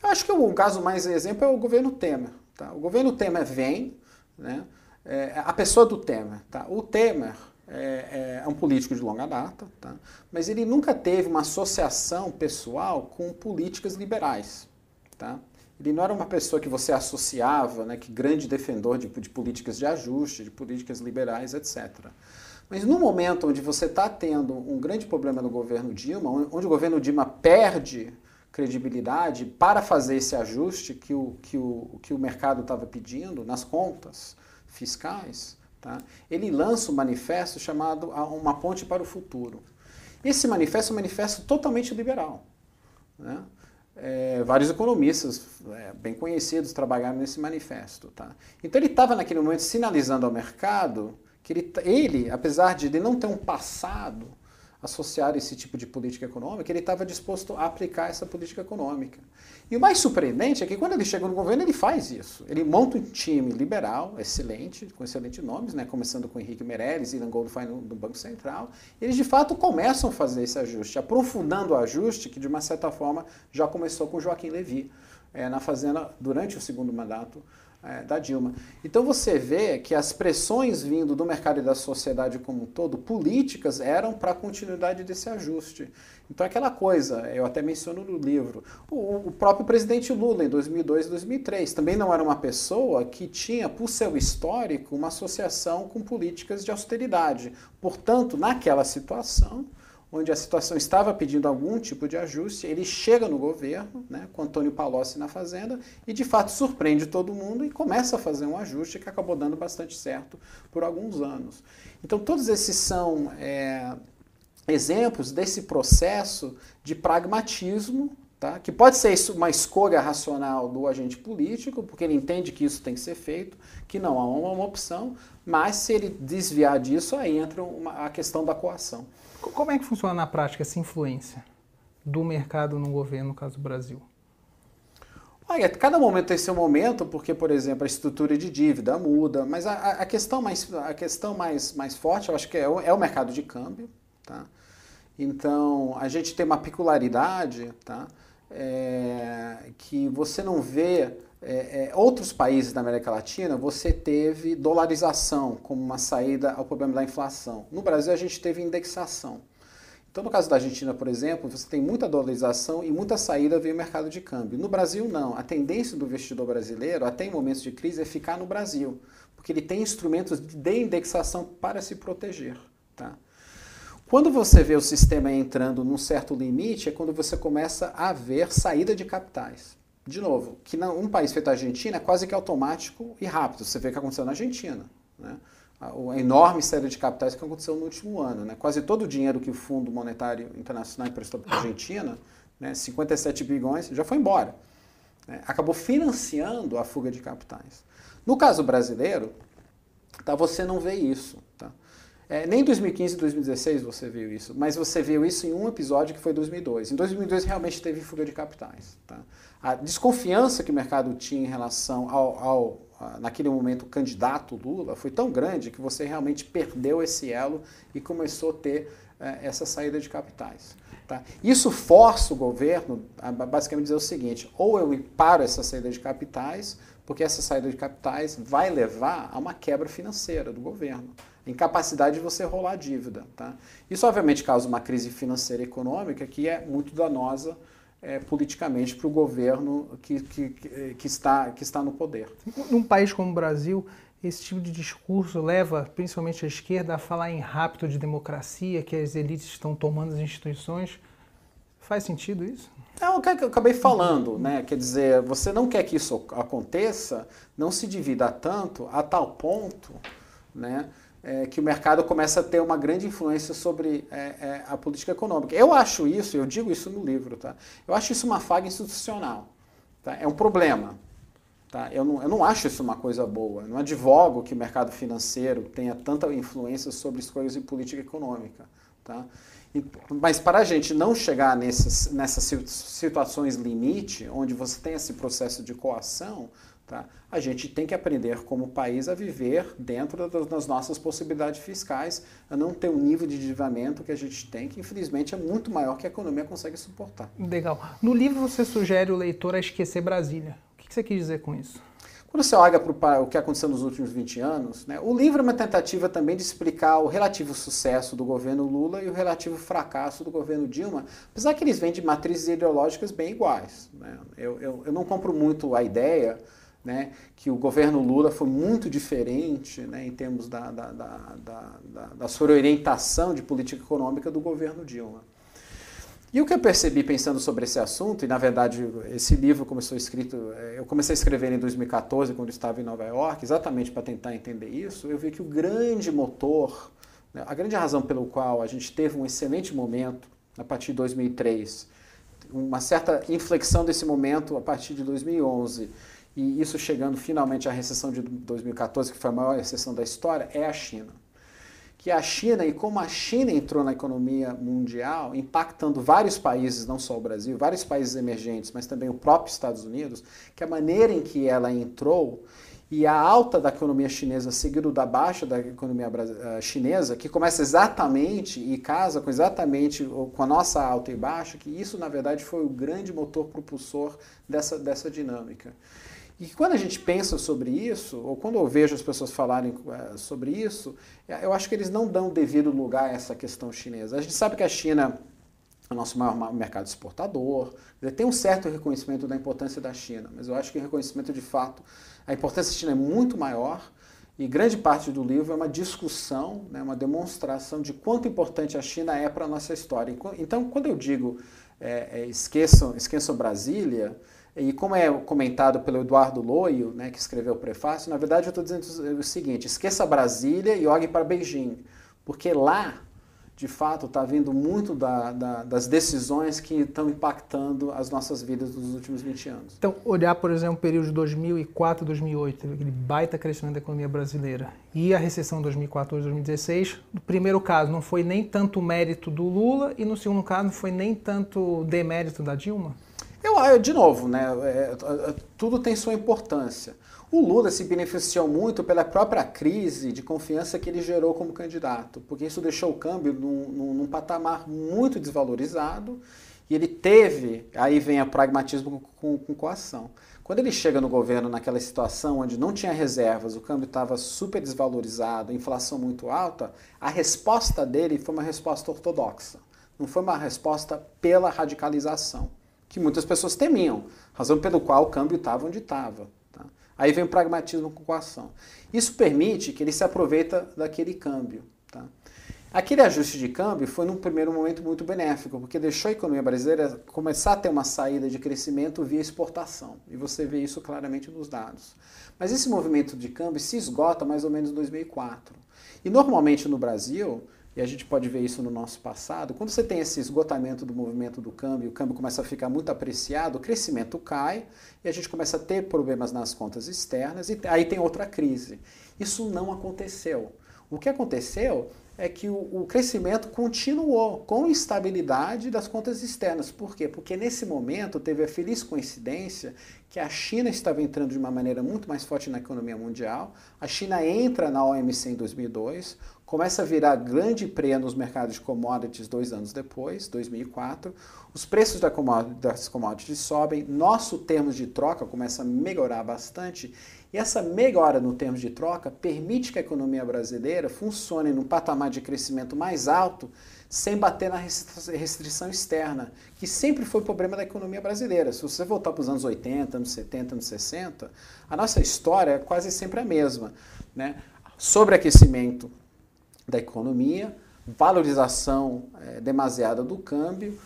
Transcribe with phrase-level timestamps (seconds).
[0.03, 2.29] Eu acho que o caso mais exemplo é o governo Temer.
[2.55, 2.71] Tá?
[2.73, 3.96] O governo Temer vem
[4.37, 4.65] né?
[5.03, 6.41] É, a pessoa do Temer.
[6.51, 6.65] Tá?
[6.69, 7.35] O Temer
[7.67, 9.95] é, é, um político de longa data, tá?
[10.31, 14.67] mas ele nunca teve uma associação pessoal com políticas liberais.
[15.17, 15.39] Tá?
[15.79, 19.77] Ele não era uma pessoa que você associava, né, que grande defensor de, de políticas
[19.77, 22.07] de ajuste, de políticas liberais, etc.
[22.69, 26.69] Mas no momento onde você está tendo um grande problema no governo Dilma, onde o
[26.69, 28.13] governo Dilma perde
[28.57, 33.63] credibilidade para fazer esse ajuste que o, que o, que o mercado estava pedindo nas
[33.63, 35.99] contas fiscais, tá?
[36.29, 39.61] ele lança um manifesto chamado Uma Ponte para o Futuro.
[40.25, 42.47] Esse manifesto é um manifesto totalmente liberal.
[43.19, 43.43] Né?
[43.95, 48.07] É, vários economistas é, bem conhecidos trabalharam nesse manifesto.
[48.07, 48.35] Tá?
[48.63, 53.19] Então ele estava naquele momento sinalizando ao mercado que ele, ele apesar de ele não
[53.19, 54.35] ter um passado
[54.81, 59.19] associar esse tipo de política econômica, ele estava disposto a aplicar essa política econômica.
[59.69, 62.45] E o mais surpreendente é que quando ele chega no governo, ele faz isso.
[62.47, 65.83] Ele monta um time liberal, excelente, com excelentes nomes, né?
[65.83, 68.71] começando com Henrique Meirelles e no, no Banco Central.
[69.01, 72.91] Eles de fato começam a fazer esse ajuste, aprofundando o ajuste que de uma certa
[72.91, 74.91] forma já começou com Joaquim Levy
[75.33, 77.43] é, na Fazenda durante o segundo mandato
[77.83, 78.53] é, da Dilma.
[78.83, 82.97] Então você vê que as pressões vindo do mercado e da sociedade como um todo,
[82.97, 85.91] políticas, eram para a continuidade desse ajuste.
[86.29, 91.05] Então aquela coisa, eu até menciono no livro, o, o próprio presidente Lula em 2002
[91.05, 96.01] e 2003 também não era uma pessoa que tinha, por seu histórico, uma associação com
[96.01, 97.53] políticas de austeridade.
[97.79, 99.65] Portanto, naquela situação,
[100.11, 104.41] onde a situação estava pedindo algum tipo de ajuste, ele chega no governo, né, com
[104.41, 108.57] Antônio Palocci na Fazenda, e de fato surpreende todo mundo e começa a fazer um
[108.57, 110.39] ajuste que acabou dando bastante certo
[110.71, 111.61] por alguns anos.
[112.03, 113.95] Então, todos esses são é,
[114.67, 121.83] exemplos desse processo de pragmatismo, tá, que pode ser uma escolha racional do agente político,
[121.83, 123.57] porque ele entende que isso tem que ser feito,
[123.87, 128.09] que não há uma, uma opção, mas se ele desviar disso, aí entra uma, a
[128.09, 129.05] questão da coação.
[129.41, 131.43] Como é que funciona na prática essa influência
[132.05, 134.01] do mercado no governo, no caso do Brasil?
[135.49, 139.65] Olha, cada momento tem seu momento, porque, por exemplo, a estrutura de dívida muda, mas
[139.65, 142.91] a, a questão, mais, a questão mais, mais forte, eu acho que é o, é
[142.91, 143.89] o mercado de câmbio.
[144.25, 144.45] Tá?
[145.17, 148.07] Então, a gente tem uma peculiaridade tá?
[148.51, 155.55] É, que você não vê é, é, outros países da América Latina, você teve dolarização
[155.55, 157.67] como uma saída ao problema da inflação.
[157.71, 159.41] No Brasil, a gente teve indexação.
[160.11, 163.73] Então, no caso da Argentina, por exemplo, você tem muita dolarização e muita saída via
[163.73, 164.57] mercado de câmbio.
[164.57, 165.37] No Brasil, não.
[165.37, 168.99] A tendência do investidor brasileiro, até em momentos de crise, é ficar no Brasil,
[169.35, 172.57] porque ele tem instrumentos de indexação para se proteger.
[172.95, 173.15] Tá?
[174.09, 178.51] Quando você vê o sistema entrando num certo limite, é quando você começa a ver
[178.51, 183.15] saída de capitais de novo, que um país feito a Argentina é quase que automático
[183.19, 183.65] e rápido.
[183.65, 184.85] Você vê o que aconteceu na Argentina.
[185.19, 185.35] Né?
[185.81, 188.45] A, a enorme série de capitais que aconteceu no último ano.
[188.45, 188.55] Né?
[188.57, 192.17] Quase todo o dinheiro que o Fundo Monetário Internacional emprestou para a Argentina,
[192.57, 194.55] né, 57 bilhões, já foi embora.
[195.27, 195.41] Né?
[195.45, 197.83] Acabou financiando a fuga de capitais.
[198.25, 199.33] No caso brasileiro,
[200.23, 201.37] tá, você não vê isso.
[201.57, 201.69] Tá?
[202.29, 205.67] É, nem em 2015 e 2016 você viu isso, mas você viu isso em um
[205.67, 206.91] episódio que foi 2002.
[206.91, 208.97] Em 2002 realmente teve fuga de capitais.
[209.07, 209.19] Tá?
[209.61, 212.87] A desconfiança que o mercado tinha em relação ao, ao
[213.19, 217.61] naquele momento, candidato Lula foi tão grande que você realmente perdeu esse elo
[217.93, 220.75] e começou a ter é, essa saída de capitais.
[221.07, 221.23] Tá?
[221.43, 225.99] Isso força o governo a basicamente dizer o seguinte: ou eu paro essa saída de
[225.99, 231.09] capitais, porque essa saída de capitais vai levar a uma quebra financeira do governo,
[231.51, 233.25] incapacidade de você rolar a dívida.
[233.35, 233.55] Tá?
[233.89, 237.57] Isso, obviamente, causa uma crise financeira e econômica que é muito danosa
[238.01, 240.49] é, politicamente para o governo que, que,
[240.97, 242.31] que, está, que está no poder.
[242.69, 243.85] Num país como o Brasil,
[244.23, 248.95] esse tipo de discurso leva principalmente a esquerda a falar em rapto de democracia, que
[248.95, 250.99] as elites estão tomando as instituições.
[251.79, 252.69] Faz sentido isso?
[252.99, 254.63] É o que eu acabei falando, né?
[254.63, 259.93] Quer dizer, você não quer que isso aconteça, não se divida tanto a tal ponto,
[260.53, 260.89] né?
[261.29, 265.11] É, que o mercado começa a ter uma grande influência sobre é, é, a política
[265.11, 265.53] econômica.
[265.53, 267.53] Eu acho isso, eu digo isso no livro, tá?
[267.85, 269.49] Eu acho isso uma falha institucional.
[270.01, 270.15] Tá?
[270.15, 270.97] É um problema.
[271.69, 271.89] Tá?
[271.91, 273.63] Eu, não, eu não acho isso uma coisa boa.
[273.63, 278.63] Eu não advogo que o mercado financeiro tenha tanta influência sobre escolhas de política econômica.
[279.03, 279.25] Tá?
[280.09, 285.61] Mas para a gente não chegar nessas, nessas situações limite, onde você tem esse processo
[285.61, 286.49] de coação,
[286.87, 287.05] tá?
[287.29, 292.55] a gente tem que aprender como país a viver dentro das nossas possibilidades fiscais, a
[292.55, 295.97] não ter um nível de endividamento que a gente tem, que infelizmente é muito maior
[295.97, 297.29] que a economia consegue suportar.
[297.37, 297.79] Legal.
[298.01, 300.57] No livro você sugere o leitor a esquecer Brasília.
[300.73, 301.85] O que você quis dizer com isso?
[302.29, 305.43] Quando você olha para o que aconteceu nos últimos 20 anos, né, o livro é
[305.43, 310.23] uma tentativa também de explicar o relativo sucesso do governo Lula e o relativo fracasso
[310.23, 313.89] do governo Dilma, apesar que eles vêm de matrizes ideológicas bem iguais.
[313.93, 314.17] Né?
[314.37, 316.37] Eu, eu, eu não compro muito a ideia
[316.83, 322.05] né, que o governo Lula foi muito diferente né, em termos da, da, da, da,
[322.15, 325.21] da sua orientação de política econômica do governo Dilma.
[326.33, 329.97] E o que eu percebi pensando sobre esse assunto, e na verdade esse livro começou
[329.97, 334.03] escrito, eh, eu comecei a escrever em 2014, quando estava em Nova York, exatamente para
[334.03, 336.91] tentar entender isso, eu vi que o grande motor,
[337.33, 340.97] né, a grande razão pelo qual a gente teve um excelente momento a partir de
[340.97, 341.87] 2003,
[342.51, 345.89] uma certa inflexão desse momento a partir de 2011,
[346.37, 350.47] e isso chegando finalmente à recessão de 2014, que foi a maior recessão da história,
[350.53, 351.11] é a China
[351.97, 356.99] que a China e como a China entrou na economia mundial, impactando vários países, não
[356.99, 360.23] só o Brasil, vários países emergentes, mas também o próprio Estados Unidos,
[360.55, 362.45] que a maneira em que ela entrou
[362.89, 367.61] e a alta da economia chinesa seguido da baixa da economia eh, chinesa, que começa
[367.61, 372.45] exatamente e casa com exatamente com a nossa alta e baixa, que isso na verdade
[372.45, 374.17] foi o grande motor propulsor
[374.47, 375.73] dessa, dessa dinâmica.
[376.39, 380.17] E quando a gente pensa sobre isso, ou quando eu vejo as pessoas falarem uh,
[380.17, 380.95] sobre isso,
[381.27, 384.17] é, eu acho que eles não dão devido lugar a essa questão chinesa.
[384.17, 385.19] A gente sabe que a China
[385.89, 387.73] é o nosso maior mercado exportador,
[388.15, 391.41] tem um certo reconhecimento da importância da China, mas eu acho que o reconhecimento de
[391.41, 391.81] fato,
[392.27, 393.81] a importância da China é muito maior,
[394.37, 398.81] e grande parte do livro é uma discussão, né, uma demonstração de quanto importante a
[398.81, 400.15] China é para a nossa história.
[400.37, 401.39] Então, quando eu digo
[401.79, 404.15] é, é, esqueçam, esqueçam Brasília,
[404.57, 408.49] e como é comentado pelo Eduardo Loio, né, que escreveu o prefácio, na verdade eu
[408.49, 411.77] estou dizendo o seguinte: esqueça Brasília e olhe para Beijing,
[412.25, 413.01] porque lá,
[413.55, 418.75] de fato, está vindo muito da, da, das decisões que estão impactando as nossas vidas
[418.75, 419.75] nos últimos 20 anos.
[419.77, 424.07] Então, olhar, por exemplo, o período de 2004 2008, teve aquele baita crescimento da economia
[424.07, 429.29] brasileira, e a recessão de 2014 2016, no primeiro caso não foi nem tanto mérito
[429.29, 432.95] do Lula, e no segundo caso não foi nem tanto demérito da Dilma?
[433.47, 434.97] Eu, de novo, né, é,
[435.29, 436.95] é, tudo tem sua importância.
[437.31, 442.21] O Lula se beneficiou muito pela própria crise de confiança que ele gerou como candidato,
[442.21, 446.21] porque isso deixou o câmbio num, num, num patamar muito desvalorizado
[446.69, 450.11] e ele teve, aí vem o pragmatismo com, com coação.
[450.43, 454.61] Quando ele chega no governo naquela situação onde não tinha reservas, o câmbio estava super
[454.61, 459.59] desvalorizado, inflação muito alta, a resposta dele foi uma resposta ortodoxa.
[459.97, 462.56] Não foi uma resposta pela radicalização
[462.89, 466.27] que muitas pessoas temiam, razão pelo qual o câmbio estava onde estava.
[466.51, 466.65] Tá?
[466.97, 468.51] Aí vem o pragmatismo com coação.
[468.93, 471.63] Isso permite que ele se aproveita daquele câmbio.
[471.91, 472.05] Tá?
[472.71, 477.01] Aquele ajuste de câmbio foi, num primeiro momento, muito benéfico, porque deixou a economia brasileira
[477.07, 479.95] começar a ter uma saída de crescimento via exportação.
[480.07, 481.95] E você vê isso claramente nos dados.
[482.37, 485.55] Mas esse movimento de câmbio se esgota mais ou menos em 2004.
[486.03, 487.41] E normalmente no Brasil,
[487.77, 490.95] e a gente pode ver isso no nosso passado, quando você tem esse esgotamento do
[490.95, 494.65] movimento do câmbio, o câmbio começa a ficar muito apreciado, o crescimento cai
[495.03, 498.79] e a gente começa a ter problemas nas contas externas e aí tem outra crise.
[499.19, 500.53] Isso não aconteceu.
[500.89, 506.71] O que aconteceu é que o, o, crescimento continuou com instabilidade das contas externas.
[506.71, 507.07] Por quê?
[507.07, 509.75] Porque nesse momento teve a feliz coincidência
[510.09, 513.53] que a China estava entrando de uma maneira muito mais forte na economia mundial.
[513.79, 516.17] A China entra na OMC em 2002,
[516.47, 521.13] começa a virar grande preia nos mercados de commodities dois anos depois, 2004.
[521.53, 526.93] Os preços das commodities sobem, nosso termos de troca começa a melhorar bastante
[527.33, 532.09] e essa melhora no termos de troca permite que a economia brasileira funcione num patamar
[532.09, 533.51] de crescimento mais alto
[533.89, 538.53] sem bater na restrição externa, que sempre foi o problema da economia brasileira.
[538.53, 541.29] Se você voltar para os anos 80, anos 70, anos 60,
[541.69, 543.73] a nossa história é quase sempre a mesma.
[544.15, 544.41] Né?
[544.77, 545.91] Sobreaquecimento
[546.67, 547.55] da economia,
[547.87, 550.77] valorização é, demasiada do câmbio,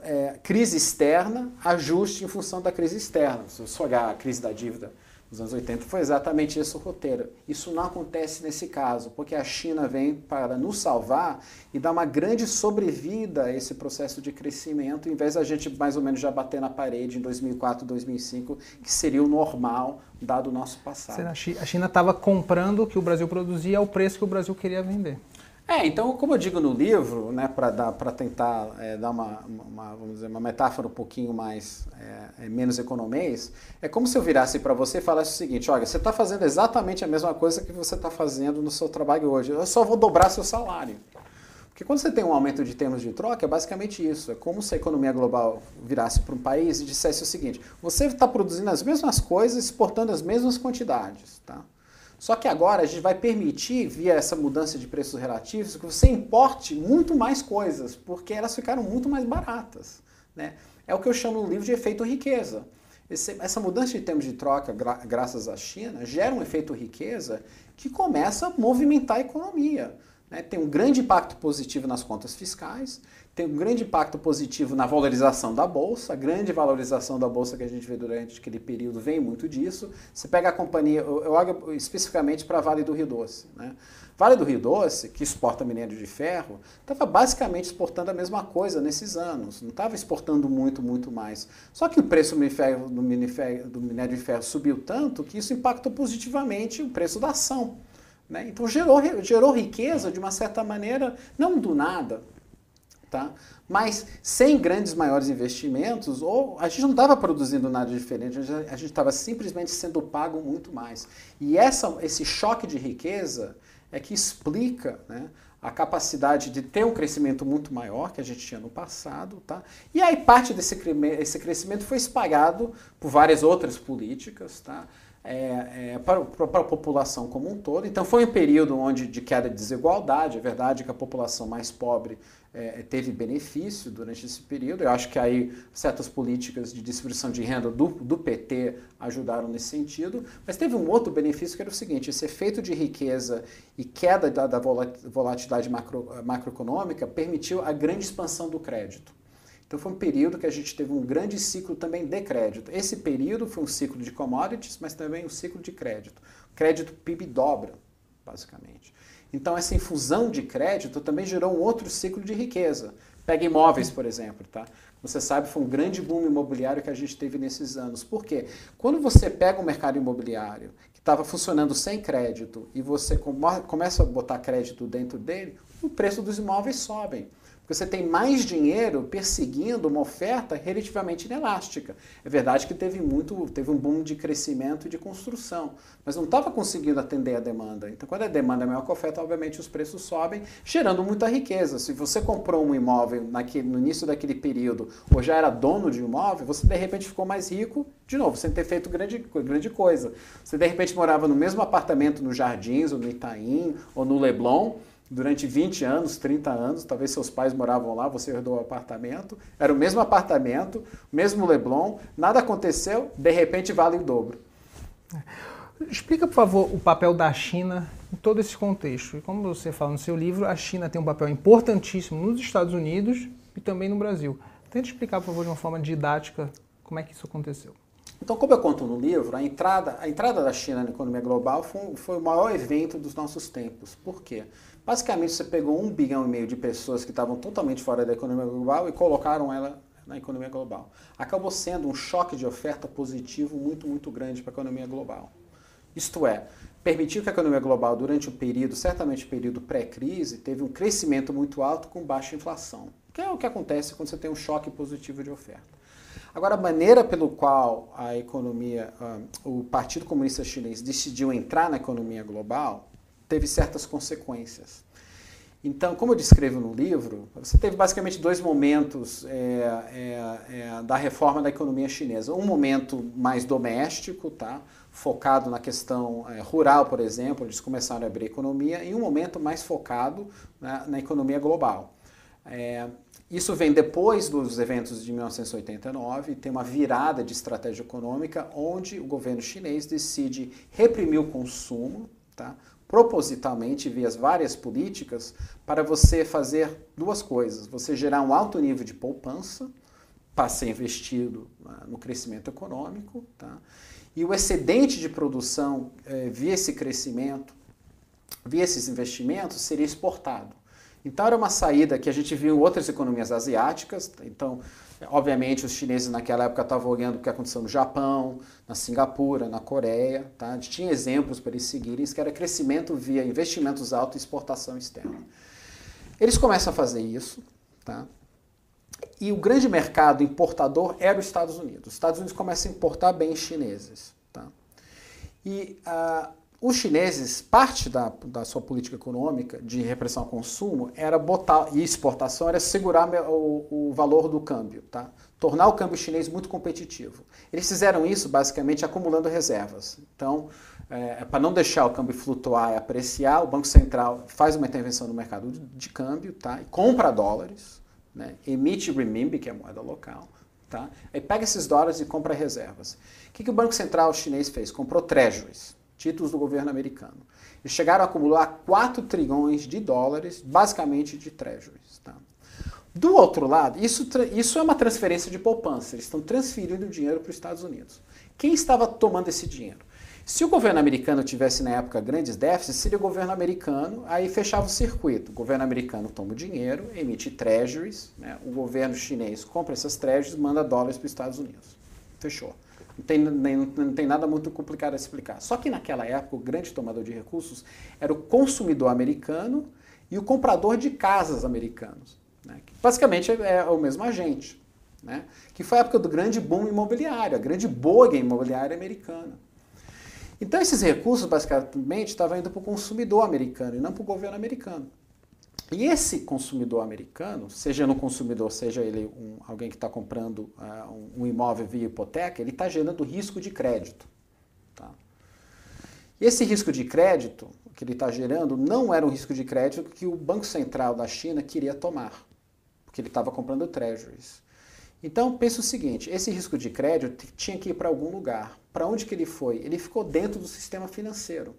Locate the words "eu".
26.34-26.38, 34.16-34.22, 39.50-39.66, 61.08-61.12, 81.00-81.32, 134.84-134.90, 228.54-228.58, 266.12-266.16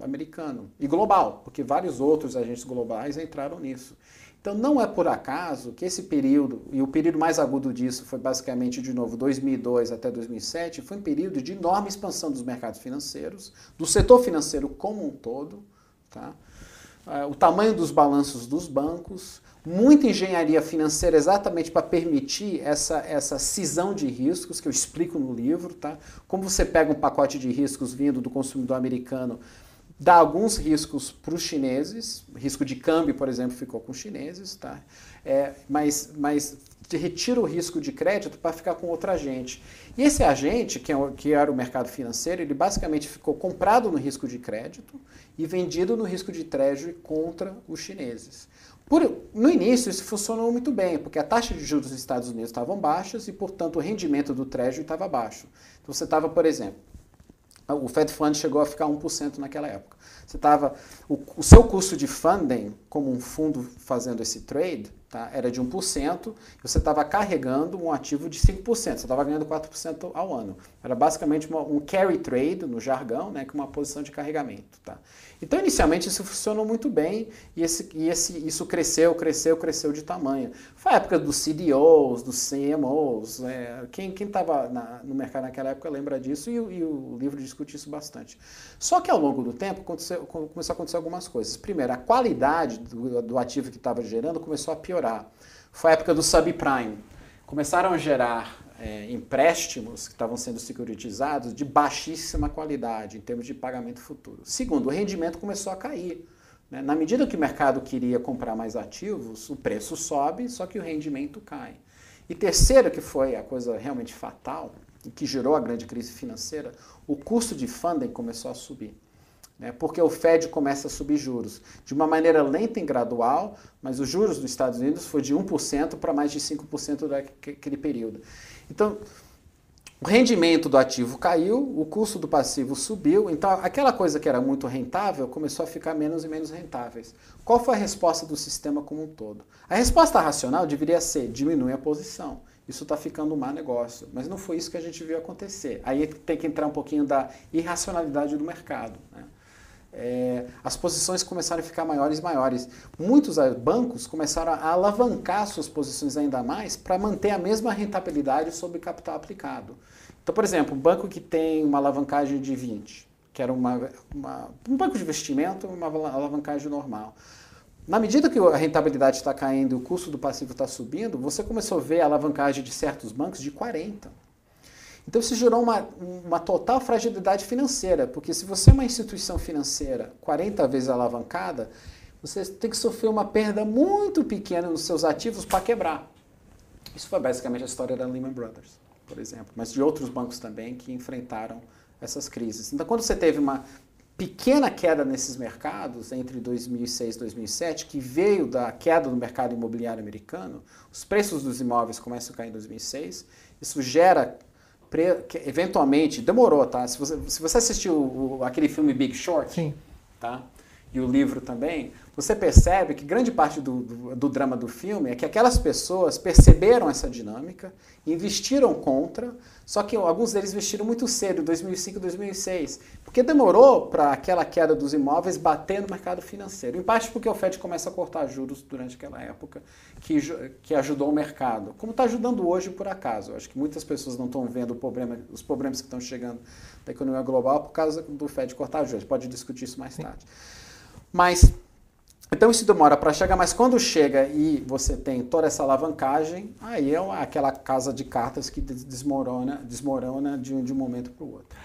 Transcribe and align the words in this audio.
americano 0.00 0.70
e 0.78 0.86
global, 0.86 1.42
porque 1.44 1.62
vários 1.62 2.00
outros 2.00 2.36
agentes 2.36 2.64
globais 2.64 3.16
entraram 3.16 3.58
nisso. 3.58 3.96
Então 4.40 4.54
não 4.54 4.80
é 4.80 4.86
por 4.86 5.08
acaso 5.08 5.72
que 5.72 5.84
esse 5.84 6.04
período, 6.04 6.62
e 6.72 6.80
o 6.80 6.86
período 6.86 7.18
mais 7.18 7.38
agudo 7.38 7.72
disso 7.72 8.04
foi 8.04 8.18
basicamente 8.18 8.80
de 8.80 8.92
novo 8.92 9.16
2002 9.16 9.90
até 9.90 10.10
2007, 10.10 10.80
foi 10.80 10.96
um 10.96 11.02
período 11.02 11.42
de 11.42 11.52
enorme 11.52 11.88
expansão 11.88 12.30
dos 12.30 12.42
mercados 12.42 12.80
financeiros, 12.80 13.52
do 13.76 13.84
setor 13.84 14.22
financeiro 14.22 14.68
como 14.68 15.06
um 15.06 15.10
todo, 15.10 15.64
tá? 16.08 16.32
É, 17.06 17.24
o 17.24 17.34
tamanho 17.34 17.74
dos 17.74 17.90
balanços 17.90 18.46
dos 18.46 18.68
bancos, 18.68 19.42
muita 19.66 20.06
engenharia 20.06 20.62
financeira 20.62 21.16
exatamente 21.16 21.70
para 21.70 21.82
permitir 21.82 22.60
essa, 22.60 22.98
essa 22.98 23.38
cisão 23.38 23.92
de 23.92 24.06
riscos 24.06 24.60
que 24.60 24.68
eu 24.68 24.72
explico 24.72 25.18
no 25.18 25.32
livro, 25.32 25.74
tá? 25.74 25.98
Como 26.28 26.48
você 26.48 26.64
pega 26.64 26.92
um 26.92 26.94
pacote 26.94 27.38
de 27.38 27.50
riscos 27.50 27.92
vindo 27.92 28.20
do 28.20 28.30
consumidor 28.30 28.76
americano 28.76 29.40
dá 29.98 30.14
alguns 30.14 30.56
riscos 30.56 31.10
para 31.10 31.34
os 31.34 31.42
chineses, 31.42 32.24
risco 32.36 32.64
de 32.64 32.76
câmbio, 32.76 33.14
por 33.14 33.28
exemplo, 33.28 33.56
ficou 33.56 33.80
com 33.80 33.92
os 33.92 33.98
chineses, 33.98 34.54
tá? 34.54 34.80
É, 35.24 35.52
mas, 35.68 36.12
mas 36.16 36.56
retira 36.96 37.40
o 37.40 37.44
risco 37.44 37.80
de 37.80 37.92
crédito 37.92 38.38
para 38.38 38.52
ficar 38.52 38.76
com 38.76 38.86
outro 38.86 39.10
agente. 39.10 39.62
E 39.96 40.02
esse 40.02 40.22
agente, 40.22 40.78
que, 40.78 40.92
é, 40.92 40.96
que 41.16 41.32
era 41.32 41.50
o 41.50 41.54
mercado 41.54 41.88
financeiro, 41.88 42.40
ele 42.40 42.54
basicamente 42.54 43.08
ficou 43.08 43.34
comprado 43.34 43.90
no 43.90 43.98
risco 43.98 44.28
de 44.28 44.38
crédito 44.38 45.00
e 45.36 45.44
vendido 45.46 45.96
no 45.96 46.04
risco 46.04 46.30
de 46.30 46.44
treasury 46.44 46.94
contra 46.94 47.56
os 47.66 47.80
chineses. 47.80 48.48
Por, 48.86 49.02
no 49.34 49.50
início 49.50 49.90
isso 49.90 50.02
funcionou 50.04 50.50
muito 50.50 50.72
bem, 50.72 50.96
porque 50.96 51.18
a 51.18 51.24
taxa 51.24 51.52
de 51.52 51.62
juros 51.62 51.90
dos 51.90 51.98
Estados 51.98 52.30
Unidos 52.30 52.48
estavam 52.48 52.78
baixas 52.78 53.28
e, 53.28 53.32
portanto, 53.32 53.76
o 53.76 53.80
rendimento 53.80 54.32
do 54.32 54.46
treasury 54.46 54.82
estava 54.82 55.06
baixo. 55.06 55.46
Então 55.82 55.92
você 55.92 56.04
estava, 56.04 56.28
por 56.28 56.46
exemplo, 56.46 56.78
o 57.74 57.88
Fed 57.88 58.12
Fund 58.12 58.34
chegou 58.36 58.60
a 58.60 58.66
ficar 58.66 58.86
1% 58.86 59.38
naquela 59.38 59.68
época. 59.68 59.96
Você 60.28 60.36
estava. 60.36 60.74
O, 61.08 61.18
o, 61.38 61.42
seu 61.42 61.64
custo 61.64 61.96
de 61.96 62.06
funding, 62.06 62.74
como 62.90 63.10
um 63.10 63.18
fundo 63.18 63.62
fazendo 63.62 64.22
esse 64.22 64.42
trade, 64.42 64.92
tá, 65.08 65.30
era 65.32 65.50
de 65.50 65.58
1%, 65.58 66.28
e 66.28 66.68
você 66.68 66.76
estava 66.76 67.02
carregando 67.02 67.82
um 67.82 67.90
ativo 67.90 68.28
de 68.28 68.38
5%. 68.38 68.62
Você 68.74 68.90
estava 68.90 69.24
ganhando 69.24 69.46
4% 69.46 70.10
ao 70.12 70.34
ano. 70.34 70.58
Era 70.84 70.94
basicamente 70.94 71.48
uma, 71.48 71.62
um 71.62 71.80
carry 71.80 72.18
trade, 72.18 72.66
no 72.66 72.78
jargão, 72.78 73.30
né, 73.30 73.46
com 73.46 73.54
uma 73.54 73.68
posição 73.68 74.02
de 74.02 74.10
carregamento. 74.10 74.78
Tá? 74.84 74.98
Então, 75.40 75.60
inicialmente, 75.60 76.08
isso 76.08 76.24
funcionou 76.24 76.66
muito 76.66 76.90
bem 76.90 77.28
e, 77.56 77.62
esse, 77.62 77.88
e 77.94 78.08
esse, 78.08 78.38
isso 78.46 78.66
cresceu, 78.66 79.14
cresceu, 79.14 79.56
cresceu 79.56 79.92
de 79.92 80.02
tamanho. 80.02 80.50
Foi 80.74 80.92
a 80.92 80.96
época 80.96 81.18
dos 81.18 81.42
CDOs, 81.44 82.22
dos 82.22 82.50
CMOs. 82.50 83.38
Né? 83.38 83.86
Quem 83.92 84.12
estava 84.12 84.68
no 85.04 85.14
mercado 85.14 85.44
naquela 85.44 85.70
época 85.70 85.88
lembra 85.88 86.18
disso 86.18 86.50
e, 86.50 86.54
e, 86.54 86.84
o 86.84 87.16
livro 87.18 87.40
discute 87.40 87.76
isso 87.76 87.88
bastante. 87.88 88.38
Só 88.78 89.00
que 89.00 89.10
ao 89.10 89.18
longo 89.18 89.42
do 89.42 89.52
tempo 89.52 89.80
aconteceu, 89.80 90.17
começou 90.26 90.72
a 90.72 90.74
acontecer 90.74 90.96
algumas 90.96 91.28
coisas. 91.28 91.56
Primeiro, 91.56 91.92
a 91.92 91.96
qualidade 91.96 92.78
do, 92.78 93.22
do 93.22 93.38
ativo 93.38 93.70
que 93.70 93.76
estava 93.76 94.02
gerando 94.02 94.40
começou 94.40 94.72
a 94.72 94.76
piorar. 94.76 95.30
Foi 95.72 95.90
a 95.90 95.94
época 95.94 96.14
do 96.14 96.22
subprime. 96.22 96.98
Começaram 97.46 97.90
a 97.90 97.98
gerar 97.98 98.68
é, 98.78 99.10
empréstimos 99.10 100.06
que 100.06 100.14
estavam 100.14 100.36
sendo 100.36 100.60
securitizados 100.60 101.54
de 101.54 101.64
baixíssima 101.64 102.48
qualidade 102.48 103.16
em 103.16 103.20
termos 103.20 103.46
de 103.46 103.54
pagamento 103.54 104.00
futuro. 104.00 104.40
Segundo, 104.44 104.86
o 104.86 104.90
rendimento 104.90 105.38
começou 105.38 105.72
a 105.72 105.76
cair. 105.76 106.26
Né? 106.70 106.82
Na 106.82 106.94
medida 106.94 107.26
que 107.26 107.36
o 107.36 107.38
mercado 107.38 107.80
queria 107.80 108.20
comprar 108.20 108.54
mais 108.54 108.76
ativos, 108.76 109.50
o 109.50 109.56
preço 109.56 109.96
sobe, 109.96 110.48
só 110.48 110.66
que 110.66 110.78
o 110.78 110.82
rendimento 110.82 111.40
cai. 111.40 111.76
E 112.28 112.34
terceiro, 112.34 112.90
que 112.90 113.00
foi 113.00 113.34
a 113.34 113.42
coisa 113.42 113.76
realmente 113.78 114.12
fatal, 114.12 114.74
que 115.14 115.24
gerou 115.24 115.56
a 115.56 115.60
grande 115.60 115.86
crise 115.86 116.12
financeira, 116.12 116.72
o 117.06 117.16
custo 117.16 117.54
de 117.54 117.66
funding 117.66 118.08
começou 118.08 118.50
a 118.50 118.54
subir. 118.54 118.94
Né? 119.58 119.72
Porque 119.72 120.00
o 120.00 120.08
Fed 120.08 120.48
começa 120.48 120.86
a 120.86 120.90
subir 120.90 121.16
juros 121.16 121.60
de 121.84 121.92
uma 121.92 122.06
maneira 122.06 122.42
lenta 122.42 122.78
e 122.78 122.82
gradual, 122.84 123.56
mas 123.82 123.98
os 123.98 124.08
juros 124.08 124.38
dos 124.38 124.50
Estados 124.50 124.78
Unidos 124.78 125.06
foi 125.06 125.20
de 125.20 125.34
1% 125.34 125.96
para 125.96 126.12
mais 126.12 126.30
de 126.30 126.38
5% 126.38 127.08
daquele 127.08 127.76
período. 127.76 128.20
Então, 128.70 128.98
o 130.00 130.06
rendimento 130.06 130.68
do 130.68 130.78
ativo 130.78 131.18
caiu, 131.18 131.58
o 131.76 131.84
custo 131.84 132.20
do 132.20 132.28
passivo 132.28 132.76
subiu, 132.76 133.28
então 133.28 133.50
aquela 133.50 133.92
coisa 133.92 134.20
que 134.20 134.28
era 134.28 134.40
muito 134.40 134.68
rentável 134.68 135.26
começou 135.26 135.64
a 135.64 135.66
ficar 135.66 135.92
menos 135.92 136.22
e 136.22 136.28
menos 136.28 136.50
rentáveis. 136.50 137.12
Qual 137.44 137.58
foi 137.58 137.74
a 137.74 137.78
resposta 137.78 138.24
do 138.24 138.36
sistema 138.36 138.80
como 138.80 139.02
um 139.02 139.08
todo? 139.08 139.44
A 139.68 139.74
resposta 139.74 140.20
racional 140.20 140.68
deveria 140.68 141.00
ser 141.00 141.26
diminui 141.26 141.72
a 141.72 141.78
posição. 141.78 142.42
Isso 142.68 142.84
está 142.84 142.96
ficando 142.96 143.34
um 143.34 143.36
má 143.36 143.52
negócio, 143.52 144.06
mas 144.12 144.28
não 144.28 144.38
foi 144.38 144.58
isso 144.58 144.70
que 144.70 144.76
a 144.76 144.80
gente 144.80 145.02
viu 145.02 145.18
acontecer. 145.18 145.80
Aí 145.82 146.06
tem 146.06 146.36
que 146.36 146.46
entrar 146.46 146.68
um 146.68 146.70
pouquinho 146.70 147.04
da 147.04 147.30
irracionalidade 147.52 148.36
do 148.36 148.44
mercado. 148.44 149.00
Né? 149.10 149.24
É, 149.92 150.44
as 150.62 150.76
posições 150.76 151.22
começaram 151.22 151.60
a 151.60 151.64
ficar 151.64 151.84
maiores 151.84 152.18
e 152.18 152.22
maiores. 152.22 152.68
Muitos 152.98 153.36
bancos 153.58 154.06
começaram 154.06 154.52
a 154.52 154.70
alavancar 154.70 155.46
suas 155.46 155.68
posições 155.68 156.16
ainda 156.16 156.42
mais 156.42 156.76
para 156.76 156.98
manter 156.98 157.30
a 157.30 157.38
mesma 157.38 157.72
rentabilidade 157.72 158.54
sobre 158.54 158.78
capital 158.78 159.16
aplicado. 159.16 159.76
Então, 160.22 160.34
por 160.34 160.44
exemplo, 160.44 160.74
um 160.74 160.78
banco 160.78 161.08
que 161.08 161.20
tem 161.20 161.64
uma 161.64 161.78
alavancagem 161.78 162.40
de 162.40 162.54
20, 162.54 163.08
que 163.32 163.42
era 163.42 163.52
uma, 163.52 163.88
uma 164.14 164.50
um 164.68 164.76
banco 164.76 164.96
de 164.96 165.02
investimento, 165.02 165.66
uma 165.66 165.86
alavancagem 165.86 166.68
normal. 166.68 167.14
Na 167.86 167.98
medida 167.98 168.28
que 168.28 168.38
a 168.38 168.56
rentabilidade 168.56 169.16
está 169.16 169.32
caindo 169.32 169.72
e 169.72 169.74
o 169.74 169.80
custo 169.80 170.10
do 170.10 170.18
passivo 170.18 170.52
está 170.52 170.66
subindo, 170.66 171.16
você 171.16 171.42
começou 171.42 171.78
a 171.78 171.80
ver 171.80 172.02
a 172.02 172.04
alavancagem 172.04 172.62
de 172.62 172.70
certos 172.70 173.10
bancos 173.12 173.40
de 173.40 173.50
40. 173.50 174.10
Então 175.08 175.20
isso 175.20 175.34
gerou 175.34 175.62
uma, 175.62 175.88
uma 176.22 176.38
total 176.38 176.78
fragilidade 176.82 177.46
financeira, 177.46 178.06
porque 178.06 178.34
se 178.34 178.44
você 178.44 178.68
é 178.68 178.74
uma 178.74 178.84
instituição 178.84 179.38
financeira 179.38 180.12
40 180.20 180.68
vezes 180.68 180.90
alavancada, 180.90 181.70
você 182.20 182.44
tem 182.44 182.68
que 182.68 182.76
sofrer 182.76 183.08
uma 183.08 183.24
perda 183.24 183.64
muito 183.64 184.22
pequena 184.22 184.68
nos 184.68 184.82
seus 184.82 185.04
ativos 185.04 185.46
para 185.46 185.62
quebrar. 185.62 186.12
Isso 186.94 187.08
foi 187.08 187.18
basicamente 187.20 187.62
a 187.62 187.64
história 187.64 187.96
da 187.96 188.04
Lehman 188.04 188.32
Brothers, 188.32 188.78
por 189.06 189.18
exemplo, 189.18 189.46
mas 189.56 189.72
de 189.72 189.80
outros 189.80 190.10
bancos 190.10 190.38
também 190.38 190.74
que 190.74 190.92
enfrentaram 190.92 191.62
essas 192.02 192.28
crises. 192.28 192.70
Então, 192.74 192.84
quando 192.84 193.00
você 193.00 193.16
teve 193.16 193.38
uma 193.38 193.64
pequena 194.14 194.70
queda 194.70 195.06
nesses 195.06 195.38
mercados 195.38 196.12
entre 196.12 196.38
2006 196.38 197.16
e 197.16 197.18
2007, 197.18 197.86
que 197.86 197.98
veio 197.98 198.46
da 198.46 198.70
queda 198.72 199.08
do 199.08 199.16
mercado 199.16 199.54
imobiliário 199.54 200.02
americano, 200.02 200.62
os 200.92 201.02
preços 201.02 201.44
dos 201.44 201.62
imóveis 201.62 201.98
começam 201.98 202.34
a 202.34 202.36
cair 202.36 202.50
em 202.50 202.52
2006, 202.52 203.24
isso 203.62 203.80
gera 203.80 204.38
eventualmente, 205.46 206.20
demorou, 206.20 206.66
tá? 206.66 206.86
Se 206.86 206.98
você, 206.98 207.18
se 207.28 207.40
você 207.42 207.58
assistiu 207.58 207.94
o, 207.94 208.40
aquele 208.42 208.68
filme 208.68 208.92
Big 208.94 209.14
Short, 209.14 209.52
Sim. 209.52 209.74
tá? 210.18 210.42
E 210.92 211.00
o 211.00 211.06
livro 211.06 211.40
também, 211.40 211.92
você 212.18 212.34
percebe 212.34 212.94
que 212.94 213.04
grande 213.04 213.30
parte 213.30 213.60
do, 213.60 213.80
do, 213.80 214.16
do, 214.16 214.28
drama 214.28 214.56
do 214.56 214.66
filme 214.66 215.08
é 215.08 215.14
que 215.14 215.24
aquelas 215.24 215.56
pessoas 215.56 216.18
perceberam 216.18 216.90
essa 216.90 217.08
dinâmica, 217.08 217.72
investiram 218.04 218.74
contra, 218.74 219.36
só 219.64 219.84
que 219.84 219.94
alguns 219.94 220.32
deles 220.32 220.50
investiram 220.50 220.84
muito 220.84 221.06
cedo, 221.06 221.44
2005, 221.44 222.00
2006, 222.00 222.80
porque 223.04 223.22
demorou 223.22 223.86
para 223.86 224.10
aquela 224.10 224.44
queda 224.44 224.74
dos 224.74 224.92
imóveis 224.92 225.36
bater 225.36 225.80
no 225.80 225.86
mercado 225.88 226.20
financeiro. 226.20 226.76
Em 226.76 226.82
parte 226.82 227.08
porque 227.12 227.28
o 227.28 227.34
Fed 227.36 227.56
começa 227.56 227.88
a 227.88 227.92
cortar 227.92 228.26
juros 228.26 228.62
durante 228.62 228.96
aquela 228.96 229.22
época, 229.22 229.62
que, 230.00 230.18
que 230.64 230.74
ajudou 230.74 231.10
o 231.10 231.12
mercado. 231.12 231.72
Como 231.78 231.92
está 231.92 232.02
ajudando 232.02 232.48
hoje, 232.48 232.68
por 232.68 232.88
acaso. 232.88 233.30
Eu 233.30 233.36
acho 233.36 233.48
que 233.48 233.56
muitas 233.56 233.84
pessoas 233.84 234.18
não 234.18 234.26
estão 234.26 234.44
vendo 234.44 234.74
problema, 234.74 235.20
os 235.32 235.40
problemas 235.40 235.80
que 235.80 235.86
estão 235.86 236.00
chegando 236.00 236.40
da 236.84 236.90
economia 236.90 237.22
global 237.22 237.62
por 237.62 237.70
causa 237.70 238.02
do 238.02 238.26
Fed 238.26 238.56
cortar 238.56 238.84
juros. 238.86 239.04
Pode 239.04 239.28
discutir 239.28 239.66
isso 239.66 239.78
mais 239.78 239.96
tarde. 239.96 240.26
Mas 241.12 241.54
então 242.30 242.50
isso 242.50 242.66
demora 242.66 242.96
para 242.96 243.12
chegar, 243.12 243.36
mas 243.36 243.52
quando 243.52 243.78
chega 243.78 244.26
e 244.26 244.62
você 244.66 244.96
tem 244.96 245.22
toda 245.22 245.46
essa 245.46 245.62
alavancagem, 245.62 246.54
aí 246.60 246.94
é 246.94 246.98
aquela 247.20 247.50
casa 247.50 247.92
de 247.92 248.04
cartas 248.04 248.50
que 248.50 248.60
desmorona, 248.60 249.62
desmorona 249.64 250.36
de 250.36 250.54
um, 250.54 250.62
de 250.62 250.72
um 250.72 250.76
momento 250.76 251.10
para 251.10 251.24
o 251.24 251.32
outro. 251.32 251.56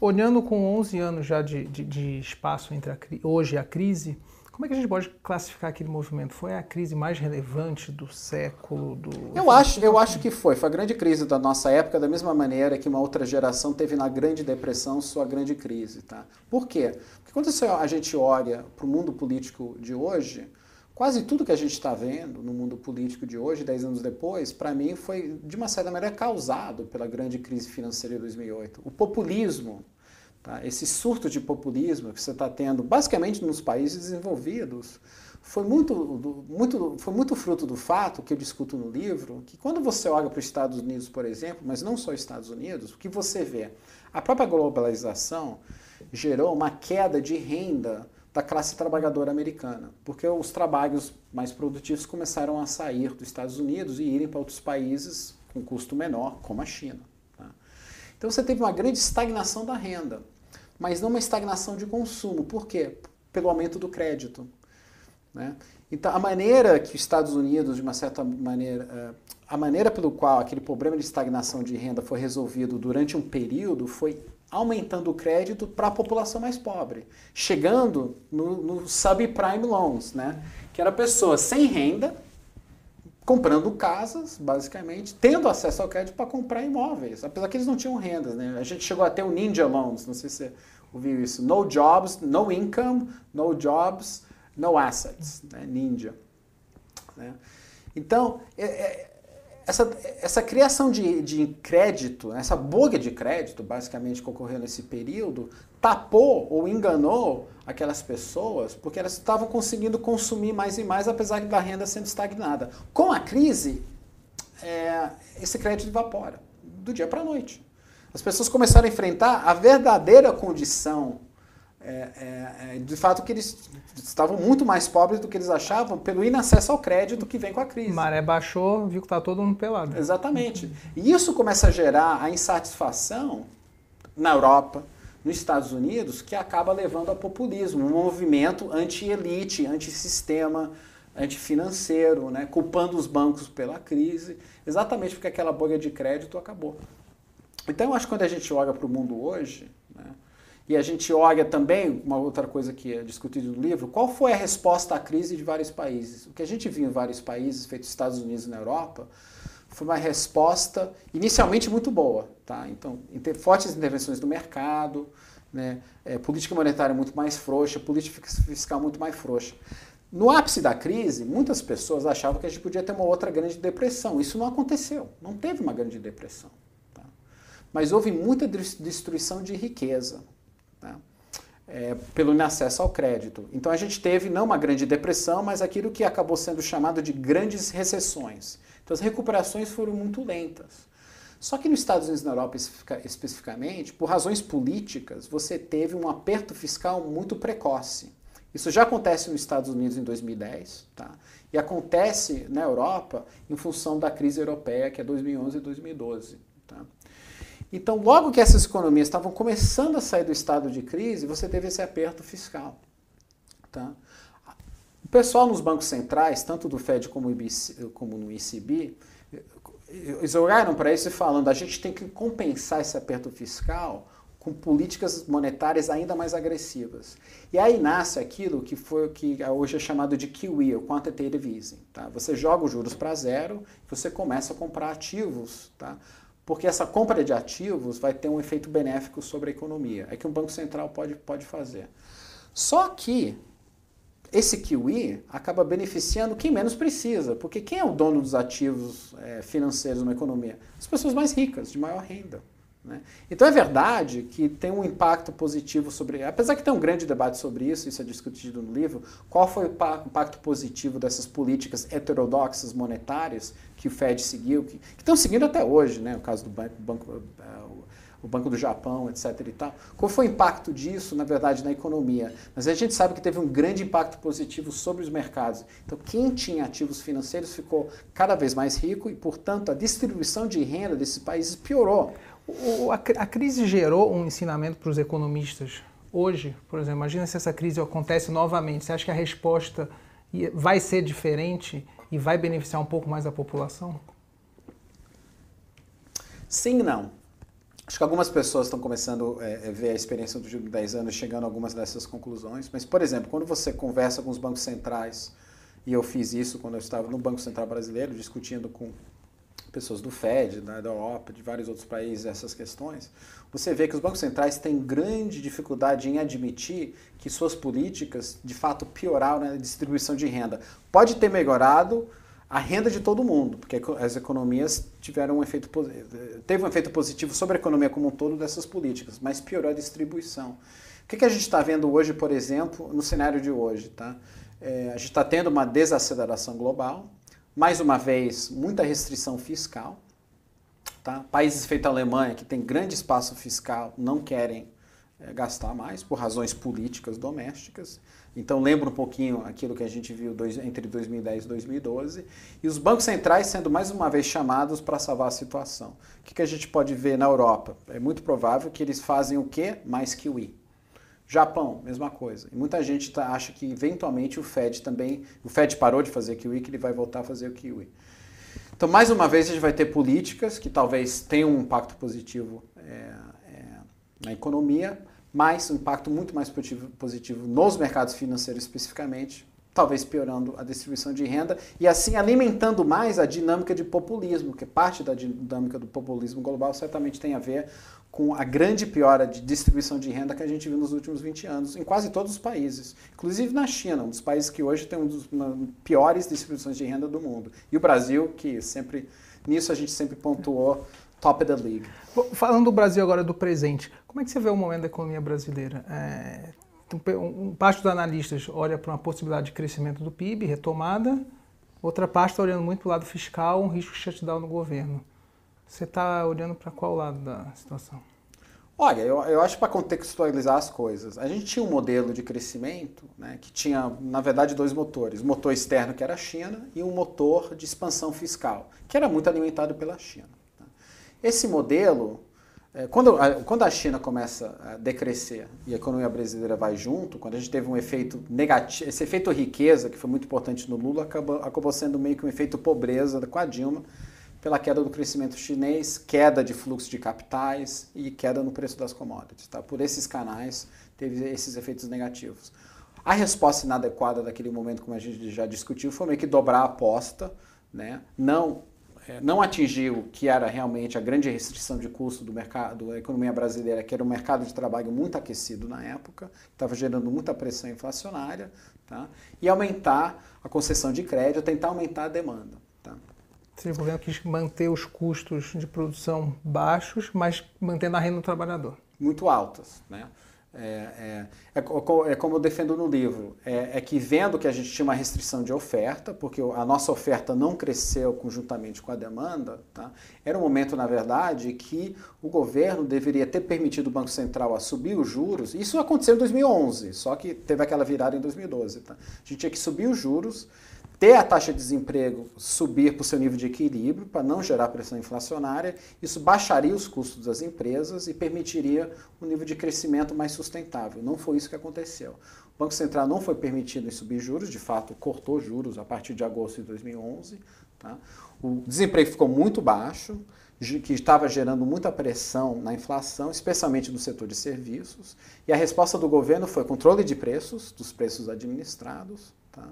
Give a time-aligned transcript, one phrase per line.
[0.00, 4.18] Olhando com 11 anos já de, de, de espaço entre a, hoje a crise,
[4.56, 6.32] como é que a gente pode classificar aquele movimento?
[6.32, 8.96] Foi a crise mais relevante do século?
[8.96, 9.10] Do...
[9.34, 10.56] Eu, acho, eu acho que foi.
[10.56, 13.96] Foi a grande crise da nossa época, da mesma maneira que uma outra geração teve
[13.96, 16.00] na Grande Depressão sua grande crise.
[16.00, 16.24] Tá?
[16.48, 16.98] Por quê?
[17.16, 20.50] Porque quando a gente olha para o mundo político de hoje,
[20.94, 24.54] quase tudo que a gente está vendo no mundo político de hoje, dez anos depois,
[24.54, 28.80] para mim foi, de uma certa maneira, causado pela grande crise financeira de 2008.
[28.82, 29.84] O populismo
[30.46, 30.64] Tá?
[30.64, 35.00] Esse surto de populismo que você está tendo, basicamente nos países desenvolvidos,
[35.42, 39.80] foi muito, muito, foi muito fruto do fato, que eu discuto no livro, que quando
[39.80, 42.98] você olha para os Estados Unidos, por exemplo, mas não só os Estados Unidos, o
[42.98, 43.72] que você vê?
[44.12, 45.58] A própria globalização
[46.12, 52.60] gerou uma queda de renda da classe trabalhadora americana, porque os trabalhos mais produtivos começaram
[52.60, 56.66] a sair dos Estados Unidos e irem para outros países com custo menor, como a
[56.66, 57.00] China.
[57.36, 57.50] Tá?
[58.16, 60.22] Então você teve uma grande estagnação da renda
[60.78, 62.44] mas não uma estagnação de consumo.
[62.44, 62.98] Por quê?
[63.32, 64.46] Pelo aumento do crédito.
[65.32, 65.54] Né?
[65.90, 70.10] Então, a maneira que os Estados Unidos, de uma certa maneira, eh, a maneira pelo
[70.10, 75.14] qual aquele problema de estagnação de renda foi resolvido durante um período foi aumentando o
[75.14, 80.42] crédito para a população mais pobre, chegando no, no subprime loans, né?
[80.72, 82.16] que era pessoas sem renda,
[83.26, 87.96] comprando casas, basicamente, tendo acesso ao crédito para comprar imóveis, apesar que eles não tinham
[87.96, 88.36] rendas.
[88.36, 88.56] Né?
[88.56, 90.52] A gente chegou até o Ninja Loans, não sei se você
[90.92, 91.42] ouviu isso.
[91.42, 94.22] No jobs, no income, no jobs,
[94.56, 95.42] no assets.
[95.52, 95.66] Né?
[95.66, 96.14] Ninja.
[97.16, 97.34] Né?
[97.96, 99.15] Então, é, é,
[99.66, 99.90] essa,
[100.22, 105.50] essa criação de, de crédito, essa bolha de crédito, basicamente, que ocorreu nesse período,
[105.80, 111.58] tapou ou enganou aquelas pessoas porque elas estavam conseguindo consumir mais e mais, apesar da
[111.58, 112.70] renda sendo estagnada.
[112.92, 113.82] Com a crise,
[114.62, 115.10] é,
[115.42, 117.66] esse crédito evapora do dia para a noite.
[118.14, 121.20] As pessoas começaram a enfrentar a verdadeira condição
[121.88, 125.96] é, é, é, de fato que eles estavam muito mais pobres do que eles achavam
[125.96, 127.92] pelo inacesso ao crédito que vem com a crise.
[127.92, 129.96] Maré baixou, viu que está todo mundo pelado.
[129.96, 130.68] Exatamente.
[130.96, 133.46] E isso começa a gerar a insatisfação
[134.16, 134.82] na Europa,
[135.24, 140.72] nos Estados Unidos, que acaba levando ao populismo, um movimento anti-elite, anti-sistema,
[141.14, 146.76] antifinanceiro, né, culpando os bancos pela crise, exatamente porque aquela bolha de crédito acabou.
[147.68, 149.70] Então, eu acho que quando a gente olha para o mundo hoje,
[150.68, 154.32] e a gente olha também, uma outra coisa que é discutida no livro, qual foi
[154.32, 156.26] a resposta à crise de vários países?
[156.26, 159.06] O que a gente viu em vários países, feito nos Estados Unidos e na Europa,
[159.68, 162.28] foi uma resposta inicialmente muito boa.
[162.44, 162.68] Tá?
[162.68, 162.98] Então,
[163.38, 165.08] fortes intervenções do mercado,
[165.52, 169.54] né, é, política monetária muito mais frouxa, política fiscal muito mais frouxa.
[170.10, 173.56] No ápice da crise, muitas pessoas achavam que a gente podia ter uma outra grande
[173.56, 174.20] depressão.
[174.20, 175.10] Isso não aconteceu.
[175.22, 176.50] Não teve uma grande depressão.
[176.92, 177.02] Tá?
[177.72, 180.24] Mas houve muita destruição de riqueza
[180.92, 180.98] tá?
[181.68, 183.48] é, pelo inacesso ao crédito.
[183.52, 187.12] Então a gente teve não uma grande depressão, mas aquilo que acabou sendo chamado de
[187.12, 188.58] grandes recessões.
[188.84, 190.86] Então as recuperações foram muito lentas.
[191.40, 192.56] Só que nos Estados Unidos e na Europa
[193.04, 198.14] especificamente, por razões políticas, você teve um aperto fiscal muito precoce.
[198.54, 201.10] Isso já acontece nos Estados Unidos em 2010, tá?
[201.52, 206.78] E acontece na Europa em função da crise europeia, que é 2011 e 2012, tá?
[207.72, 211.68] Então, logo que essas economias estavam começando a sair do estado de crise, você teve
[211.68, 212.78] esse aperto fiscal,
[213.72, 213.92] tá?
[215.04, 218.96] O pessoal nos bancos centrais, tanto do Fed como, IBC, como no ECB,
[219.88, 224.08] eles olharam para isso e falando, a gente tem que compensar esse aperto fiscal
[224.40, 227.16] com políticas monetárias ainda mais agressivas.
[227.52, 231.78] E aí nasce aquilo que foi que hoje é chamado de QE, o Quantitative Easing.
[231.92, 232.08] Tá?
[232.10, 235.98] Você joga os juros para zero, você começa a comprar ativos, tá?
[236.46, 240.06] Porque essa compra de ativos vai ter um efeito benéfico sobre a economia.
[240.08, 241.90] É que um banco central pode, pode fazer.
[242.54, 243.36] Só que
[244.32, 249.42] esse QE acaba beneficiando quem menos precisa, porque quem é o dono dos ativos é,
[249.42, 250.56] financeiros numa economia?
[250.78, 252.40] As pessoas mais ricas, de maior renda.
[252.86, 253.02] Né?
[253.28, 256.22] Então é verdade que tem um impacto positivo sobre.
[256.22, 259.66] Apesar que tem um grande debate sobre isso, isso é discutido no livro, qual foi
[259.66, 259.72] o
[260.06, 263.52] impacto positivo dessas políticas heterodoxas monetárias
[263.86, 266.16] que o Fed seguiu, que, estão seguindo até hoje, né?
[266.16, 267.84] o caso do banco, banco uh,
[268.22, 269.40] o Banco do Japão, etc.
[269.46, 269.74] E tal.
[269.96, 272.34] Qual foi o impacto disso, na verdade, na economia?
[272.56, 275.64] Mas a gente sabe que teve um grande impacto positivo sobre os mercados.
[275.84, 280.64] Então, quem tinha ativos financeiros ficou cada vez mais rico e, portanto, a distribuição de
[280.64, 282.14] renda desses países piorou.
[282.48, 285.82] O, a, a crise gerou um ensinamento para os economistas.
[286.12, 288.84] Hoje, por exemplo, imagina se essa crise acontece novamente.
[288.84, 289.88] Você acha que a resposta
[290.52, 294.00] vai ser diferente e vai beneficiar um pouco mais a população?
[296.48, 297.10] Sim não.
[297.86, 300.96] Acho que algumas pessoas estão começando é, a é, ver a experiência do de 10
[300.96, 302.68] anos chegando a algumas dessas conclusões.
[302.72, 305.32] Mas, por exemplo, quando você conversa com os bancos centrais,
[305.86, 308.90] e eu fiz isso quando eu estava no Banco Central Brasileiro, discutindo com
[309.76, 313.10] pessoas do Fed, da, Europa, de vários outros países essas questões,
[313.52, 318.54] você vê que os bancos centrais têm grande dificuldade em admitir que suas políticas de
[318.54, 320.60] fato pioraram na distribuição de renda.
[320.90, 322.08] Pode ter melhorado
[322.48, 325.68] a renda de todo mundo, porque as economias tiveram um efeito
[326.46, 329.74] teve um efeito positivo sobre a economia como um todo dessas políticas, mas piorou a
[329.74, 330.56] distribuição.
[331.04, 333.90] O que, a gente está vendo hoje, por exemplo, no cenário de hoje?
[333.90, 334.16] Tá?
[334.58, 337.10] É, a gente está tendo uma desaceleração global,
[337.56, 339.98] mais uma vez, muita restrição fiscal.
[341.02, 341.24] Tá?
[341.30, 344.68] Países feitos a Alemanha, que tem grande espaço fiscal, não querem
[345.18, 347.98] é, gastar mais por razões políticas domésticas.
[348.36, 352.26] Então lembra um pouquinho aquilo que a gente viu dois, entre 2010 e 2012.
[352.62, 355.96] E os bancos centrais sendo mais uma vez chamados para salvar a situação.
[356.20, 357.74] O que, que a gente pode ver na Europa?
[357.88, 359.78] É muito provável que eles fazem o quê?
[359.86, 360.54] Mais que o I.
[361.28, 362.48] Japão, mesma coisa.
[362.52, 366.36] E muita gente tá, acha que eventualmente o Fed também, o Fed parou de fazer
[366.36, 367.88] QE, que ele vai voltar a fazer o QE.
[368.76, 372.62] Então, mais uma vez, a gente vai ter políticas que talvez tenham um impacto positivo
[372.76, 373.12] é,
[373.48, 373.64] é,
[374.24, 374.98] na economia,
[375.32, 381.12] mas um impacto muito mais positivo, positivo nos mercados financeiros especificamente, talvez piorando a distribuição
[381.12, 385.86] de renda e assim alimentando mais a dinâmica de populismo, que parte da dinâmica do
[385.86, 387.66] populismo global certamente tem a ver
[388.10, 391.46] com a grande piora de distribuição de renda que a gente viu nos últimos 20
[391.46, 394.98] anos, em quase todos os países, inclusive na China, um dos países que hoje tem
[394.98, 395.28] um dos
[395.84, 397.52] piores distribuições de renda do mundo.
[397.70, 399.06] E o Brasil, que sempre,
[399.46, 400.86] nisso a gente sempre pontuou
[401.20, 401.84] top the league.
[402.32, 405.20] Falando do Brasil agora, do presente, como é que você vê o momento da economia
[405.20, 405.84] brasileira?
[405.90, 406.54] É,
[406.94, 411.20] um, parte dos analistas olha para uma possibilidade de crescimento do PIB, retomada,
[411.82, 415.04] outra parte está olhando muito para o lado fiscal, um risco de shutdown no governo.
[415.66, 418.00] Você está olhando para qual lado da situação?
[418.78, 421.16] Olha, eu, eu acho para contextualizar as coisas.
[421.16, 425.22] A gente tinha um modelo de crescimento né, que tinha, na verdade, dois motores.
[425.22, 429.08] Um motor externo, que era a China, e um motor de expansão fiscal, que era
[429.08, 430.28] muito alimentado pela China.
[430.58, 430.66] Tá?
[431.22, 432.20] Esse modelo
[432.90, 437.34] quando, a, quando a China começa a decrescer e a economia brasileira vai junto, quando
[437.34, 441.04] a gente teve um efeito negativo, esse efeito riqueza, que foi muito importante no Lula,
[441.04, 443.82] acabou, acabou sendo meio que um efeito pobreza com a Dilma,
[444.42, 448.92] pela queda do crescimento chinês, queda de fluxo de capitais e queda no preço das
[448.92, 449.46] commodities.
[449.46, 449.62] Tá?
[449.62, 450.68] Por esses canais,
[450.98, 452.52] teve esses efeitos negativos.
[453.02, 456.64] A resposta inadequada daquele momento, como a gente já discutiu, foi meio que dobrar a
[456.64, 457.32] aposta,
[457.72, 458.02] né?
[458.18, 458.75] não, é,
[459.22, 463.32] não atingir o que era realmente a grande restrição de custo do mercado, da economia
[463.32, 467.70] brasileira, que era um mercado de trabalho muito aquecido na época, estava gerando muita pressão
[467.70, 468.50] inflacionária,
[468.86, 469.08] tá?
[469.40, 472.56] e aumentar a concessão de crédito, tentar aumentar a demanda.
[472.82, 472.96] Tá?
[473.64, 478.76] o governo quis manter os custos de produção baixos, mas mantendo a renda do trabalhador.
[478.98, 479.82] Muito altas.
[479.88, 480.06] Né?
[480.58, 480.66] É,
[480.98, 484.70] é, é, é, como eu defendo no livro, é, é, que vendo que a gente
[484.70, 489.60] tinha uma restrição de oferta, porque a nossa oferta não cresceu conjuntamente com a demanda,
[489.74, 489.92] tá?
[490.24, 494.60] era um momento, na verdade, que o governo deveria ter permitido o Banco Central a
[494.60, 495.54] subir os juros.
[495.54, 498.80] Isso aconteceu em 2011, só que teve aquela virada em 2012.
[498.80, 498.94] Tá?
[498.94, 500.48] A gente tinha que subir os juros,
[500.98, 504.68] ter a taxa de desemprego subir para o seu nível de equilíbrio, para não gerar
[504.68, 508.90] pressão inflacionária, isso baixaria os custos das empresas e permitiria
[509.20, 511.02] um nível de crescimento mais sustentável.
[511.02, 512.12] Não foi isso que aconteceu.
[512.12, 516.14] O Banco Central não foi permitido em subir juros, de fato, cortou juros a partir
[516.14, 517.38] de agosto de 2011.
[517.78, 517.98] Tá?
[518.42, 520.18] O desemprego ficou muito baixo,
[520.58, 525.14] que estava gerando muita pressão na inflação, especialmente no setor de serviços.
[525.46, 529.34] E a resposta do governo foi controle de preços, dos preços administrados.
[529.52, 529.68] Tá?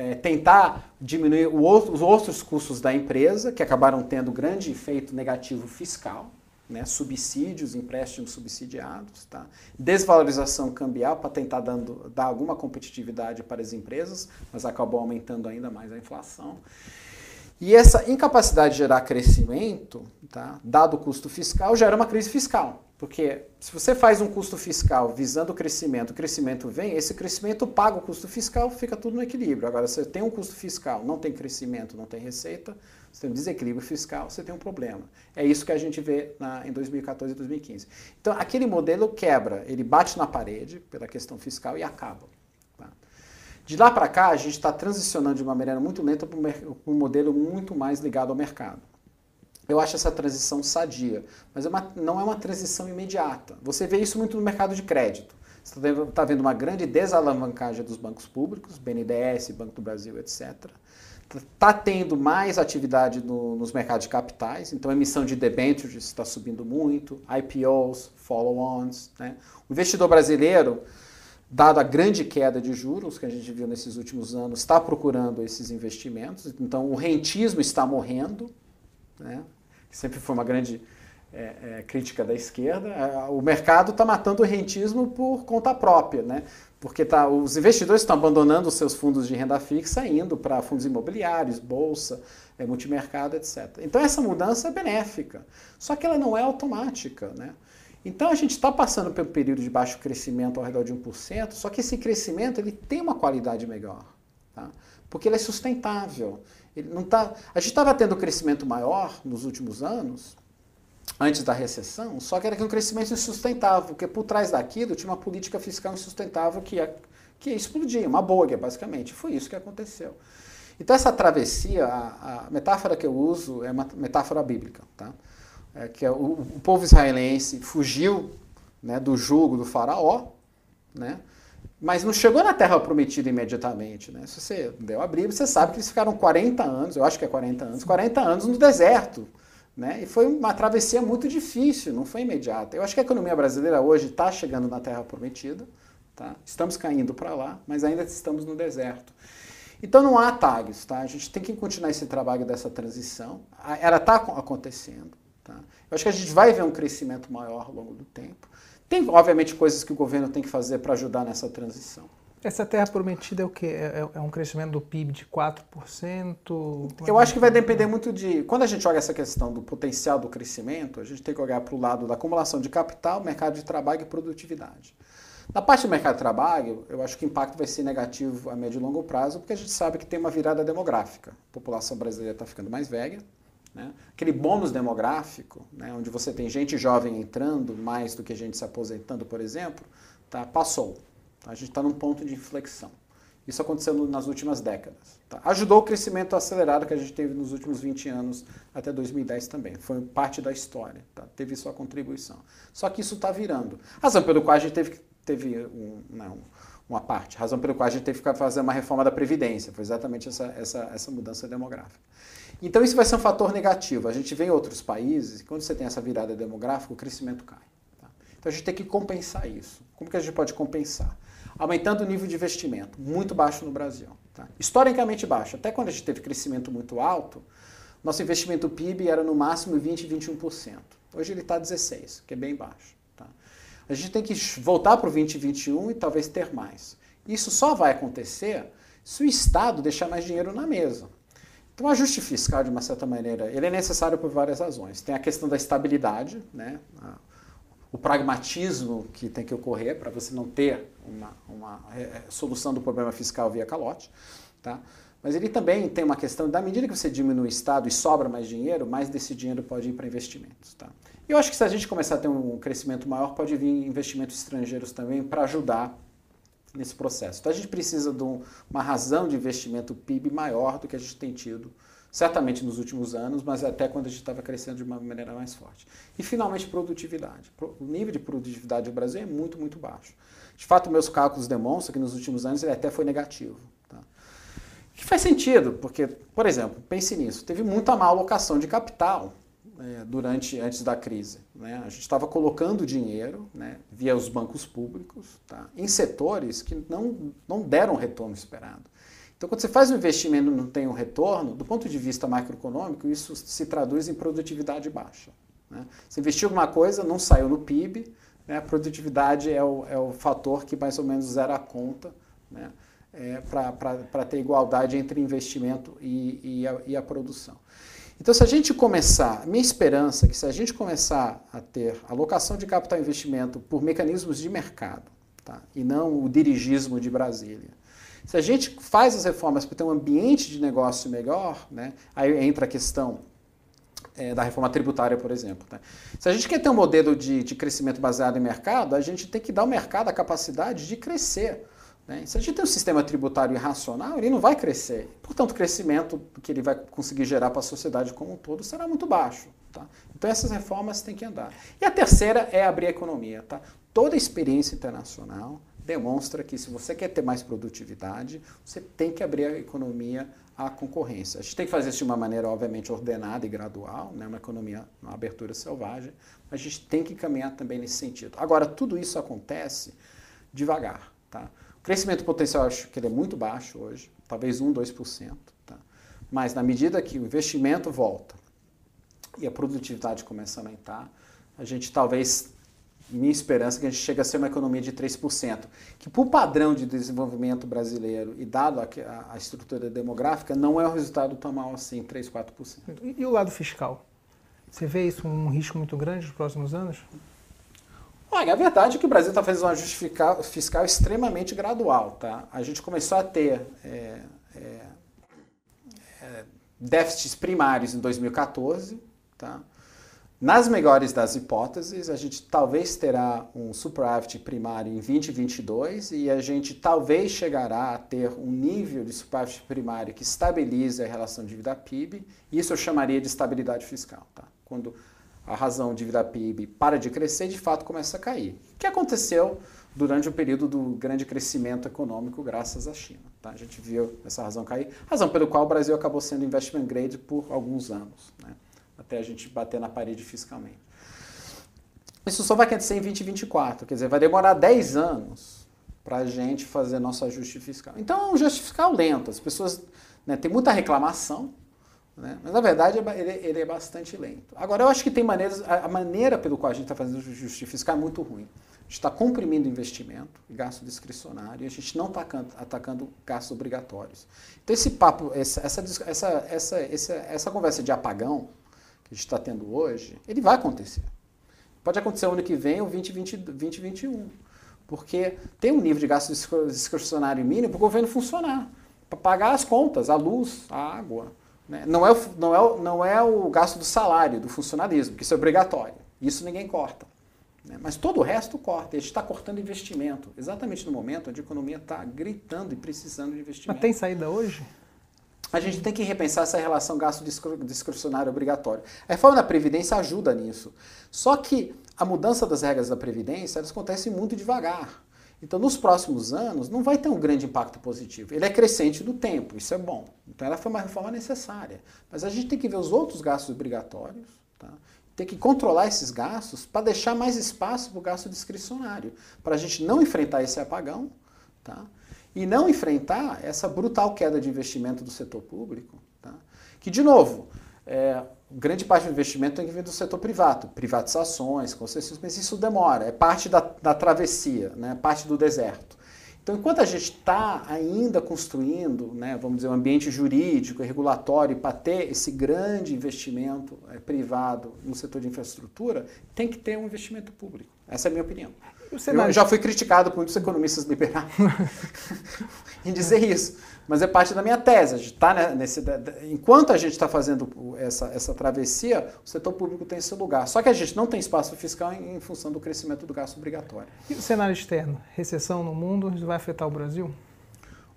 [0.00, 5.68] É, tentar diminuir outro, os outros custos da empresa, que acabaram tendo grande efeito negativo
[5.68, 6.30] fiscal,
[6.70, 9.44] né, subsídios, empréstimos subsidiados, tá?
[9.78, 15.70] desvalorização cambial para tentar dando, dar alguma competitividade para as empresas, mas acabou aumentando ainda
[15.70, 16.56] mais a inflação.
[17.60, 22.84] E essa incapacidade de gerar crescimento, tá, dado o custo fiscal, gera uma crise fiscal.
[23.00, 27.66] Porque se você faz um custo fiscal visando o crescimento, o crescimento vem, esse crescimento
[27.66, 29.66] paga o custo fiscal, fica tudo no equilíbrio.
[29.66, 32.76] Agora, se você tem um custo fiscal, não tem crescimento, não tem receita,
[33.10, 35.00] você tem um desequilíbrio fiscal, você tem um problema.
[35.34, 37.88] É isso que a gente vê na, em 2014 e 2015.
[38.20, 42.28] Então, aquele modelo quebra, ele bate na parede pela questão fiscal e acaba.
[43.64, 46.38] De lá para cá, a gente está transicionando de uma maneira muito lenta para
[46.86, 48.89] um modelo muito mais ligado ao mercado.
[49.68, 53.56] Eu acho essa transição sadia, mas é uma, não é uma transição imediata.
[53.62, 55.34] Você vê isso muito no mercado de crédito.
[55.62, 60.70] Você está tá vendo uma grande desalavancagem dos bancos públicos, BNDES, Banco do Brasil, etc.
[61.36, 66.24] Está tendo mais atividade no, nos mercados de capitais, então a emissão de debêntures está
[66.24, 69.12] subindo muito, IPOs, follow-ons.
[69.18, 69.36] Né?
[69.68, 70.82] O investidor brasileiro
[71.50, 75.42] dado a grande queda de juros que a gente viu nesses últimos anos, está procurando
[75.42, 76.54] esses investimentos.
[76.60, 78.54] Então, o rentismo está morrendo,
[79.20, 79.42] né?
[79.90, 80.80] sempre foi uma grande
[81.32, 82.88] é, é, crítica da esquerda.
[82.88, 86.42] É, o mercado está matando o rentismo por conta própria, né?
[86.80, 90.86] porque tá, os investidores estão abandonando os seus fundos de renda fixa, indo para fundos
[90.86, 92.20] imobiliários, bolsa,
[92.58, 93.78] é, multimercado, etc.
[93.82, 95.46] Então, essa mudança é benéfica,
[95.78, 97.32] só que ela não é automática.
[97.36, 97.54] Né?
[98.04, 101.68] Então a gente está passando pelo período de baixo crescimento ao redor de 1%, só
[101.68, 104.04] que esse crescimento ele tem uma qualidade melhor,
[104.54, 104.70] tá?
[105.08, 106.40] porque ele é sustentável.
[106.76, 110.36] Ele não tá, a gente estava tendo um crescimento maior nos últimos anos,
[111.18, 115.16] antes da recessão, só que era um crescimento insustentável, porque por trás daquilo tinha uma
[115.16, 116.94] política fiscal insustentável que ia,
[117.38, 119.12] que ia explodir, uma bolha, basicamente.
[119.12, 120.16] Foi isso que aconteceu.
[120.78, 124.82] Então essa travessia, a, a metáfora que eu uso é uma metáfora bíblica.
[124.96, 125.12] Tá?
[125.74, 128.30] é, que é o, o, povo israelense fugiu
[128.82, 130.28] né, do jugo do faraó,
[130.94, 131.20] né,
[131.80, 134.12] mas não chegou na terra prometida imediatamente.
[134.12, 134.26] Né?
[134.26, 137.28] Se você deu a você sabe que eles ficaram 40 anos, eu acho que é
[137.28, 139.26] 40 anos, 40 anos no deserto.
[139.76, 140.02] Né?
[140.02, 142.76] E foi uma travessia muito difícil, não foi imediata.
[142.76, 145.66] Eu acho que a economia brasileira hoje está chegando na terra prometida,
[146.14, 146.36] tá?
[146.44, 149.12] estamos caindo para lá, mas ainda estamos no deserto.
[149.82, 150.98] Então não há atalhos, tá?
[150.98, 153.40] A gente tem que continuar esse trabalho dessa transição.
[153.80, 155.12] Ela está acontecendo.
[155.42, 155.54] Tá?
[155.90, 158.46] Eu acho que a gente vai ver um crescimento maior ao longo do tempo.
[158.90, 162.10] Tem, obviamente, coisas que o governo tem que fazer para ajudar nessa transição.
[162.42, 163.66] Essa terra prometida é o quê?
[163.66, 167.06] É, é, é um crescimento do PIB de 4%?
[167.06, 168.42] Eu acho que vai depender muito de.
[168.42, 171.60] Quando a gente olha essa questão do potencial do crescimento, a gente tem que olhar
[171.60, 174.92] para o lado da acumulação de capital, mercado de trabalho e produtividade.
[175.54, 178.56] Na parte do mercado de trabalho, eu acho que o impacto vai ser negativo a
[178.56, 181.30] médio e longo prazo, porque a gente sabe que tem uma virada demográfica.
[181.30, 183.20] A população brasileira está ficando mais velha,
[183.74, 183.92] né?
[184.12, 188.64] Aquele bônus demográfico, né, onde você tem gente jovem entrando mais do que gente se
[188.64, 189.84] aposentando, por exemplo,
[190.28, 190.98] tá, passou.
[191.40, 191.52] Tá?
[191.52, 192.90] A gente está num ponto de inflexão.
[193.46, 195.18] Isso aconteceu nas últimas décadas.
[195.28, 195.40] Tá?
[195.44, 198.44] Ajudou o crescimento acelerado que a gente teve nos últimos 20 anos
[198.74, 199.74] até 2010 também.
[199.76, 201.04] Foi parte da história.
[201.14, 201.24] Tá?
[201.34, 202.38] Teve sua contribuição.
[202.72, 203.80] Só que isso está virando.
[204.00, 206.38] Razão pelo qual a gente teve, teve um, não,
[206.88, 207.38] uma parte.
[207.38, 209.72] Razão pelo qual a gente teve que fazer uma reforma da Previdência.
[209.72, 211.98] Foi exatamente essa, essa, essa mudança demográfica.
[212.62, 214.08] Então isso vai ser um fator negativo.
[214.08, 217.58] A gente vê em outros países, quando você tem essa virada demográfica, o crescimento cai.
[218.00, 218.08] Tá?
[218.38, 219.82] Então a gente tem que compensar isso.
[219.96, 221.16] Como que a gente pode compensar?
[221.58, 224.08] aumentando o nível de investimento, muito baixo no Brasil.
[224.32, 224.48] Tá?
[224.58, 225.56] Historicamente baixo.
[225.56, 227.42] Até quando a gente teve crescimento muito alto,
[228.02, 230.78] nosso investimento PIB era no máximo 20, 21%.
[231.14, 232.96] Hoje ele está 16%, que é bem baixo.
[233.14, 233.26] Tá?
[233.88, 236.96] A gente tem que voltar para o 2021 e talvez ter mais.
[237.28, 238.66] Isso só vai acontecer
[239.04, 241.10] se o Estado deixar mais dinheiro na mesa.
[241.80, 245.00] Então, o ajuste fiscal, de uma certa maneira, ele é necessário por várias razões.
[245.00, 246.78] Tem a questão da estabilidade, né?
[247.90, 252.74] o pragmatismo que tem que ocorrer para você não ter uma, uma é, é, solução
[252.74, 254.10] do problema fiscal via calote.
[254.60, 254.78] Tá?
[255.22, 258.28] Mas ele também tem uma questão, da medida que você diminui o Estado e sobra
[258.28, 260.74] mais dinheiro, mais desse dinheiro pode ir para investimentos.
[260.74, 260.90] Tá?
[261.26, 264.36] Eu acho que se a gente começar a ter um crescimento maior, pode vir investimentos
[264.36, 265.98] estrangeiros também para ajudar
[266.74, 267.40] nesse processo.
[267.40, 271.16] Então a gente precisa de uma razão de investimento PIB maior do que a gente
[271.16, 271.72] tem tido
[272.10, 275.54] certamente nos últimos anos, mas até quando a gente estava crescendo de uma maneira mais
[275.54, 275.86] forte.
[276.18, 277.52] E finalmente produtividade.
[277.60, 280.14] O nível de produtividade do Brasil é muito, muito baixo.
[280.56, 283.56] De fato, meus cálculos demonstram que nos últimos anos ele até foi negativo.
[283.88, 283.98] Tá?
[284.94, 289.34] Que faz sentido, porque, por exemplo, pense nisso, teve muita má alocação de capital
[289.80, 291.38] é, durante antes da crise.
[291.54, 291.82] Né?
[291.84, 295.68] A gente estava colocando dinheiro né, via os bancos públicos tá?
[295.76, 298.82] em setores que não, não deram retorno esperado.
[299.36, 302.26] Então, quando você faz um investimento e não tem um retorno, do ponto de vista
[302.26, 305.30] macroeconômico, isso se traduz em produtividade baixa.
[305.70, 305.86] Né?
[306.08, 308.12] Você investiu alguma coisa, não saiu no PIB,
[308.46, 308.58] né?
[308.58, 312.14] a produtividade é o, é o fator que mais ou menos zera a conta
[312.50, 312.70] né?
[313.12, 317.56] é, para ter igualdade entre investimento e, e, a, e a produção.
[318.20, 321.98] Então, se a gente começar, minha esperança é que se a gente começar a ter
[322.06, 325.10] alocação de capital e investimento por mecanismos de mercado,
[325.42, 325.62] tá?
[325.74, 327.70] e não o dirigismo de Brasília,
[328.26, 332.44] se a gente faz as reformas para ter um ambiente de negócio melhor, né, aí
[332.44, 333.20] entra a questão
[334.14, 335.66] é, da reforma tributária, por exemplo.
[335.72, 335.80] Né?
[336.18, 339.26] Se a gente quer ter um modelo de, de crescimento baseado em mercado, a gente
[339.28, 341.66] tem que dar ao mercado a capacidade de crescer.
[342.10, 342.26] Né?
[342.26, 345.08] Se a gente tem um sistema tributário irracional, ele não vai crescer.
[345.22, 348.88] Portanto, o crescimento que ele vai conseguir gerar para a sociedade como um todo será
[348.88, 349.48] muito baixo.
[349.70, 349.86] Tá?
[350.16, 351.54] Então, essas reformas têm que andar.
[351.80, 353.42] E a terceira é abrir a economia.
[353.42, 353.60] Tá?
[353.94, 359.44] Toda experiência internacional demonstra que se você quer ter mais produtividade, você tem que abrir
[359.44, 361.38] a economia à concorrência.
[361.38, 364.26] A gente tem que fazer isso de uma maneira, obviamente, ordenada e gradual, né?
[364.26, 366.12] uma economia, uma abertura selvagem,
[366.50, 368.36] mas a gente tem que caminhar também nesse sentido.
[368.36, 369.94] Agora, tudo isso acontece
[370.52, 371.12] devagar.
[371.30, 371.48] Tá?
[371.80, 375.32] O crescimento potencial, acho que ele é muito baixo hoje, talvez 1, 2%.
[375.64, 375.76] Tá?
[376.30, 378.34] Mas na medida que o investimento volta
[379.38, 381.10] e a produtividade começa a aumentar,
[381.56, 382.52] a gente talvez
[383.08, 385.64] minha esperança é que a gente chegue a ser uma economia de 3%,
[385.98, 388.88] que por padrão de desenvolvimento brasileiro e dado a,
[389.30, 392.78] a estrutura demográfica, não é um resultado tão mal assim, 3, 4%.
[393.02, 394.06] E, e o lado fiscal?
[394.70, 396.98] Você vê isso um risco muito grande nos próximos anos?
[398.30, 402.12] Olha, a verdade é que o Brasil está fazendo um ajuste fiscal, fiscal, extremamente gradual.
[402.12, 402.48] Tá?
[402.52, 404.20] A gente começou a ter é,
[404.54, 404.80] é,
[406.22, 406.44] é,
[406.78, 409.02] déficits primários em 2014,
[409.36, 409.60] tá?
[410.40, 416.40] Nas melhores das hipóteses, a gente talvez terá um superávit primário em 2022 e a
[416.40, 421.76] gente talvez chegará a ter um nível de superávit primário que estabilize a relação dívida
[421.76, 422.26] PIB.
[422.50, 424.26] Isso eu chamaria de estabilidade fiscal.
[424.34, 424.44] Tá?
[424.64, 424.94] Quando
[425.52, 428.52] a razão dívida PIB para de crescer, de fato começa a cair.
[428.74, 429.60] O que aconteceu
[429.94, 433.20] durante o período do grande crescimento econômico graças à China.
[433.42, 433.50] Tá?
[433.50, 437.18] A gente viu essa razão cair, razão pelo qual o Brasil acabou sendo investment grade
[437.18, 438.32] por alguns anos.
[438.42, 438.54] Né?
[439.00, 440.78] até a gente bater na parede fiscalmente.
[442.24, 445.66] Isso só vai acontecer em 2024, quer dizer, vai demorar 10 anos
[446.04, 447.94] para a gente fazer nosso ajuste fiscal.
[447.96, 449.82] Então é um ajuste fiscal lento, as pessoas
[450.26, 451.52] né, tem muita reclamação,
[452.16, 454.54] né, mas na verdade é ele, ele, é bastante lento.
[454.56, 457.18] Agora eu acho que tem maneiras, a, a maneira pelo qual a gente está fazendo
[457.18, 458.48] ajuste fiscal é muito ruim.
[458.80, 462.22] A gente está comprimindo investimento, gasto discricionário, e a gente não está
[462.58, 464.26] atacando gastos obrigatórios.
[464.64, 466.28] Então esse papo, essa, essa, essa,
[466.90, 468.48] essa, essa, conversa de apagão,
[469.04, 471.02] que a gente está tendo hoje, ele vai acontecer.
[471.82, 474.28] Pode acontecer ano que vem ou 2020, 2021.
[474.86, 476.32] Porque tem um nível de gasto
[476.66, 478.68] discricionário mínimo para o governo funcionar.
[479.08, 481.32] Para pagar as contas, a luz, a água.
[481.70, 481.84] Né?
[481.86, 485.22] Não, é o, não, é o, não é o gasto do salário, do funcionalismo, que
[485.22, 485.94] isso é obrigatório.
[486.20, 487.06] Isso ninguém corta.
[487.64, 487.78] Né?
[487.80, 488.96] Mas todo o resto corta.
[488.96, 493.34] A gente está cortando investimento, exatamente no momento onde a economia está gritando e precisando
[493.34, 493.72] de investimento.
[493.72, 494.66] Mas tem saída hoje?
[495.52, 498.82] A gente tem que repensar essa relação gasto discricionário obrigatório.
[499.08, 500.74] A reforma da Previdência ajuda nisso.
[501.08, 505.00] Só que a mudança das regras da Previdência elas acontece muito devagar.
[505.42, 508.34] Então, nos próximos anos, não vai ter um grande impacto positivo.
[508.34, 510.06] Ele é crescente do tempo, isso é bom.
[510.28, 511.80] Então, ela foi uma reforma necessária.
[512.10, 514.28] Mas a gente tem que ver os outros gastos obrigatórios,
[514.58, 514.68] tá?
[515.16, 519.12] tem que controlar esses gastos para deixar mais espaço para o gasto discricionário,
[519.42, 521.10] para a gente não enfrentar esse apagão
[521.62, 521.84] tá?
[522.34, 525.98] e não enfrentar essa brutal queda de investimento do setor público.
[526.22, 526.34] Tá?
[526.78, 527.48] Que, de novo,
[527.86, 532.56] é, grande parte do investimento tem que vir do setor privado, privatizações, concessões, mas isso
[532.56, 536.00] demora, é parte da, da travessia, né, parte do deserto.
[536.42, 541.56] Então, enquanto a gente está ainda construindo, né, vamos dizer, um ambiente jurídico e regulatório
[541.56, 546.86] para ter esse grande investimento é, privado no setor de infraestrutura, tem que ter um
[546.86, 547.70] investimento público.
[547.86, 548.50] Essa é a minha opinião.
[548.90, 551.30] Eu já fui criticado por muitos economistas liberais
[552.84, 553.58] em dizer isso,
[553.90, 554.94] mas é parte da minha tese.
[554.94, 555.82] A gente tá nesse,
[556.30, 560.46] enquanto a gente está fazendo essa, essa travessia, o setor público tem seu lugar.
[560.46, 563.36] Só que a gente não tem espaço fiscal em, em função do crescimento do gasto
[563.36, 563.88] obrigatório.
[564.08, 565.00] E o cenário externo?
[565.16, 567.12] Recessão no mundo, vai afetar o Brasil?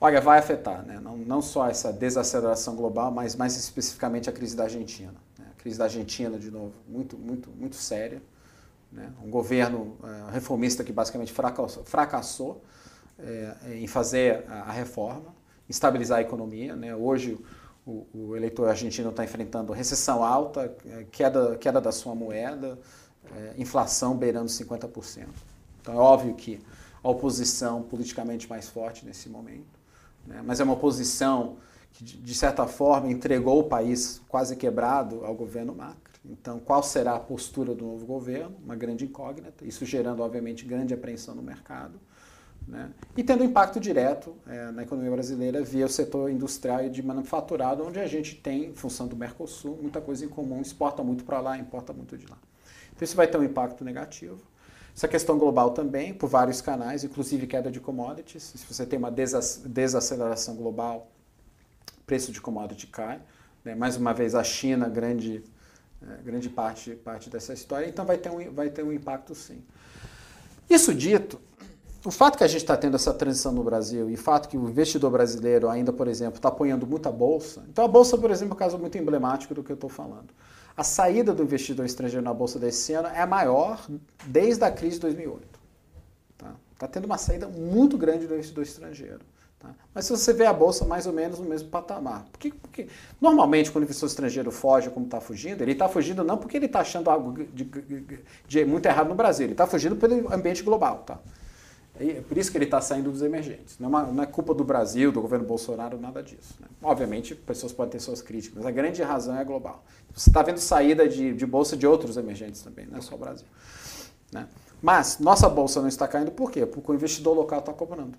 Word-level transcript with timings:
Olha, 0.01 0.19
vai 0.19 0.39
afetar, 0.39 0.83
né? 0.83 0.99
não, 0.99 1.15
não 1.15 1.41
só 1.43 1.69
essa 1.69 1.93
desaceleração 1.93 2.75
global, 2.75 3.11
mas 3.11 3.35
mais 3.35 3.55
especificamente 3.55 4.27
a 4.27 4.33
crise 4.33 4.55
da 4.55 4.63
Argentina. 4.63 5.13
Né? 5.37 5.45
A 5.55 5.61
crise 5.61 5.77
da 5.77 5.83
Argentina, 5.83 6.39
de 6.39 6.49
novo, 6.49 6.73
muito, 6.89 7.15
muito, 7.15 7.51
muito 7.51 7.75
séria 7.75 8.19
né? 8.93 9.11
Um 9.23 9.29
governo 9.29 9.97
uh, 10.01 10.31
reformista 10.31 10.83
que 10.83 10.93
basicamente 10.93 11.33
fracassou, 11.33 11.83
fracassou 11.83 12.63
é, 13.19 13.75
em 13.75 13.87
fazer 13.87 14.45
a, 14.47 14.61
a, 14.61 14.71
reforma, 14.71 15.33
estabilizar 15.69 16.19
a 16.19 16.21
economia. 16.21 16.75
Né? 16.75 16.95
Hoje 16.95 17.37
o, 17.85 18.05
o, 18.13 18.35
eleitor 18.35 18.69
argentino 18.69 19.09
está 19.09 19.23
enfrentando 19.23 19.73
recessão 19.73 20.23
alta, 20.23 20.75
é, 20.85 21.05
queda, 21.11 21.57
queda 21.57 21.81
da 21.81 21.91
sua 21.91 22.15
moeda, 22.15 22.79
é, 23.35 23.53
inflação 23.57 24.15
beirando 24.17 24.47
50%. 24.47 25.27
Então 25.81 25.93
é 25.93 25.97
óbvio 25.97 26.33
que 26.35 26.59
a 27.03 27.09
oposição 27.09 27.81
politicamente 27.83 28.49
mais 28.49 28.69
forte 28.69 29.05
nesse 29.05 29.29
momento, 29.29 29.79
né? 30.25 30.41
mas 30.45 30.59
é 30.59 30.63
uma 30.63 30.73
oposição 30.73 31.57
que, 31.91 32.03
de 32.03 32.33
certa 32.33 32.65
forma, 32.65 33.11
entregou 33.11 33.59
o 33.59 33.63
país 33.65 34.21
quase 34.27 34.55
quebrado 34.55 35.23
ao 35.25 35.35
governo 35.35 35.75
Macri. 35.75 36.13
Então, 36.25 36.57
qual 36.57 36.81
será 36.81 37.15
a 37.15 37.19
postura 37.19 37.75
do 37.75 37.85
novo 37.85 38.05
governo? 38.05 38.55
Uma 38.63 38.75
grande 38.75 39.03
incógnita, 39.03 39.65
isso 39.65 39.85
gerando, 39.85 40.23
obviamente, 40.23 40.65
grande 40.65 40.93
apreensão 40.93 41.35
no 41.35 41.41
mercado. 41.41 41.99
Né? 42.67 42.91
E 43.15 43.23
tendo 43.23 43.43
impacto 43.43 43.79
direto 43.79 44.35
é, 44.47 44.71
na 44.71 44.83
economia 44.83 45.11
brasileira 45.11 45.63
via 45.63 45.85
o 45.85 45.89
setor 45.89 46.29
industrial 46.29 46.85
e 46.85 46.89
de 46.89 47.03
manufaturado, 47.03 47.85
onde 47.85 47.99
a 47.99 48.07
gente 48.07 48.35
tem, 48.35 48.65
em 48.65 48.73
função 48.73 49.07
do 49.07 49.15
Mercosul, 49.15 49.77
muita 49.81 49.99
coisa 50.01 50.25
em 50.25 50.29
comum, 50.29 50.61
exporta 50.61 51.03
muito 51.03 51.23
para 51.23 51.39
lá, 51.39 51.57
importa 51.57 51.93
muito 51.93 52.17
de 52.17 52.25
lá. 52.25 52.37
Então, 52.95 53.05
isso 53.05 53.15
vai 53.15 53.27
ter 53.27 53.37
um 53.37 53.43
impacto 53.43 53.83
negativo. 53.83 54.37
Essa 54.95 55.07
questão 55.07 55.37
global 55.37 55.71
também, 55.71 56.13
por 56.13 56.27
vários 56.27 56.61
canais, 56.61 57.03
inclusive 57.03 57.47
queda 57.47 57.71
de 57.71 57.79
commodities. 57.79 58.43
Se 58.55 58.65
você 58.65 58.85
tem 58.85 58.99
uma 58.99 59.11
desaceleração 59.11 60.55
global, 60.55 61.11
preço 62.05 62.31
de 62.31 62.39
commodity 62.39 62.87
cai. 62.87 63.19
Né? 63.65 63.73
Mais 63.73 63.97
uma 63.97 64.13
vez, 64.13 64.35
a 64.35 64.43
China, 64.43 64.87
grande 64.87 65.43
é, 66.09 66.21
grande 66.21 66.49
parte, 66.49 66.91
parte 66.95 67.29
dessa 67.29 67.53
história, 67.53 67.87
então 67.87 68.05
vai 68.05 68.17
ter, 68.17 68.29
um, 68.29 68.51
vai 68.51 68.69
ter 68.69 68.83
um 68.83 68.91
impacto 68.91 69.33
sim. 69.33 69.63
Isso 70.69 70.93
dito, 70.93 71.39
o 72.05 72.11
fato 72.11 72.37
que 72.37 72.43
a 72.43 72.47
gente 72.47 72.61
está 72.61 72.75
tendo 72.75 72.95
essa 72.95 73.13
transição 73.13 73.51
no 73.51 73.63
Brasil 73.63 74.09
e 74.09 74.15
o 74.15 74.17
fato 74.17 74.49
que 74.49 74.57
o 74.57 74.69
investidor 74.69 75.09
brasileiro 75.09 75.69
ainda, 75.69 75.93
por 75.93 76.07
exemplo, 76.07 76.35
está 76.35 76.49
apoiando 76.49 76.85
muita 76.85 77.09
bolsa. 77.09 77.63
Então 77.69 77.85
a 77.85 77.87
bolsa, 77.87 78.17
por 78.17 78.29
exemplo, 78.29 78.53
é 78.53 78.55
um 78.55 78.59
caso 78.59 78.77
muito 78.77 78.97
emblemático 78.97 79.53
do 79.53 79.63
que 79.63 79.71
eu 79.71 79.75
estou 79.75 79.89
falando. 79.89 80.27
A 80.75 80.83
saída 80.83 81.33
do 81.33 81.43
investidor 81.43 81.85
estrangeiro 81.85 82.23
na 82.23 82.33
bolsa 82.33 82.59
desse 82.59 82.93
ano 82.93 83.07
é 83.07 83.21
a 83.21 83.27
maior 83.27 83.85
desde 84.25 84.63
a 84.65 84.71
crise 84.71 84.95
de 84.95 85.01
2008. 85.01 85.59
Está 86.33 86.55
tá 86.77 86.87
tendo 86.87 87.05
uma 87.05 87.17
saída 87.17 87.47
muito 87.47 87.97
grande 87.97 88.27
do 88.27 88.33
investidor 88.33 88.63
estrangeiro. 88.63 89.21
Tá? 89.57 89.69
Mas 89.93 90.05
se 90.05 90.11
você 90.11 90.33
vê 90.33 90.45
a 90.45 90.51
bolsa 90.51 90.83
mais 90.83 91.07
ou 91.07 91.13
menos 91.13 91.39
no 91.39 91.45
mesmo 91.45 91.69
patamar. 91.69 92.25
Porque, 92.31 92.51
porque 92.51 92.87
normalmente 93.21 93.71
quando 93.71 93.83
o 93.83 93.85
investidor 93.85 94.09
estrangeiro 94.09 94.51
foge 94.51 94.89
como 94.89 95.05
está 95.05 95.21
fugindo, 95.21 95.61
ele 95.61 95.71
está 95.71 95.87
fugindo 95.87 96.21
não 96.21 96.37
porque 96.37 96.57
ele 96.57 96.65
está 96.65 96.81
achando 96.81 97.09
algo 97.09 97.31
de, 97.31 97.63
de, 97.63 98.19
de, 98.45 98.65
muito 98.65 98.85
errado 98.87 99.07
no 99.07 99.15
Brasil, 99.15 99.45
ele 99.45 99.53
está 99.53 99.65
fugindo 99.65 99.95
pelo 99.95 100.33
ambiente 100.33 100.63
global. 100.63 101.03
Tá? 101.05 101.19
É 101.99 102.21
por 102.21 102.37
isso 102.37 102.51
que 102.51 102.57
ele 102.57 102.65
está 102.65 102.81
saindo 102.81 103.11
dos 103.11 103.21
emergentes. 103.21 103.77
Não 103.77 103.85
é, 103.85 103.89
uma, 103.89 104.03
não 104.03 104.23
é, 104.23 104.25
culpa 104.25 104.53
do 104.53 104.63
Brasil, 104.63 105.11
do 105.11 105.21
governo 105.21 105.45
Bolsonaro, 105.45 105.99
nada 105.99 106.23
disso. 106.23 106.55
Né? 106.59 106.67
Obviamente, 106.81 107.35
pessoas 107.35 107.71
podem 107.71 107.91
ter 107.91 107.99
suas 107.99 108.21
críticas, 108.21 108.57
mas 108.57 108.65
a 108.65 108.71
grande 108.71 109.03
razão 109.03 109.37
é 109.37 109.43
global. 109.43 109.83
Você 110.13 110.29
está 110.29 110.41
vendo 110.41 110.57
saída 110.57 111.07
de, 111.07 111.33
de, 111.33 111.45
bolsa 111.45 111.77
de 111.77 111.85
outros 111.85 112.17
emergentes 112.17 112.63
também, 112.63 112.87
não 112.87 112.97
é 112.97 113.01
só 113.01 113.13
o 113.13 113.17
Brasil. 113.17 113.45
Né? 114.31 114.47
Mas 114.81 115.19
nossa 115.19 115.47
bolsa 115.47 115.81
não 115.81 115.87
está 115.87 116.07
caindo 116.07 116.31
por 116.31 116.51
quê? 116.51 116.65
Porque 116.65 116.91
o 116.91 116.95
investidor 116.95 117.35
local 117.35 117.59
está 117.59 117.71
cobrando. 117.71 118.17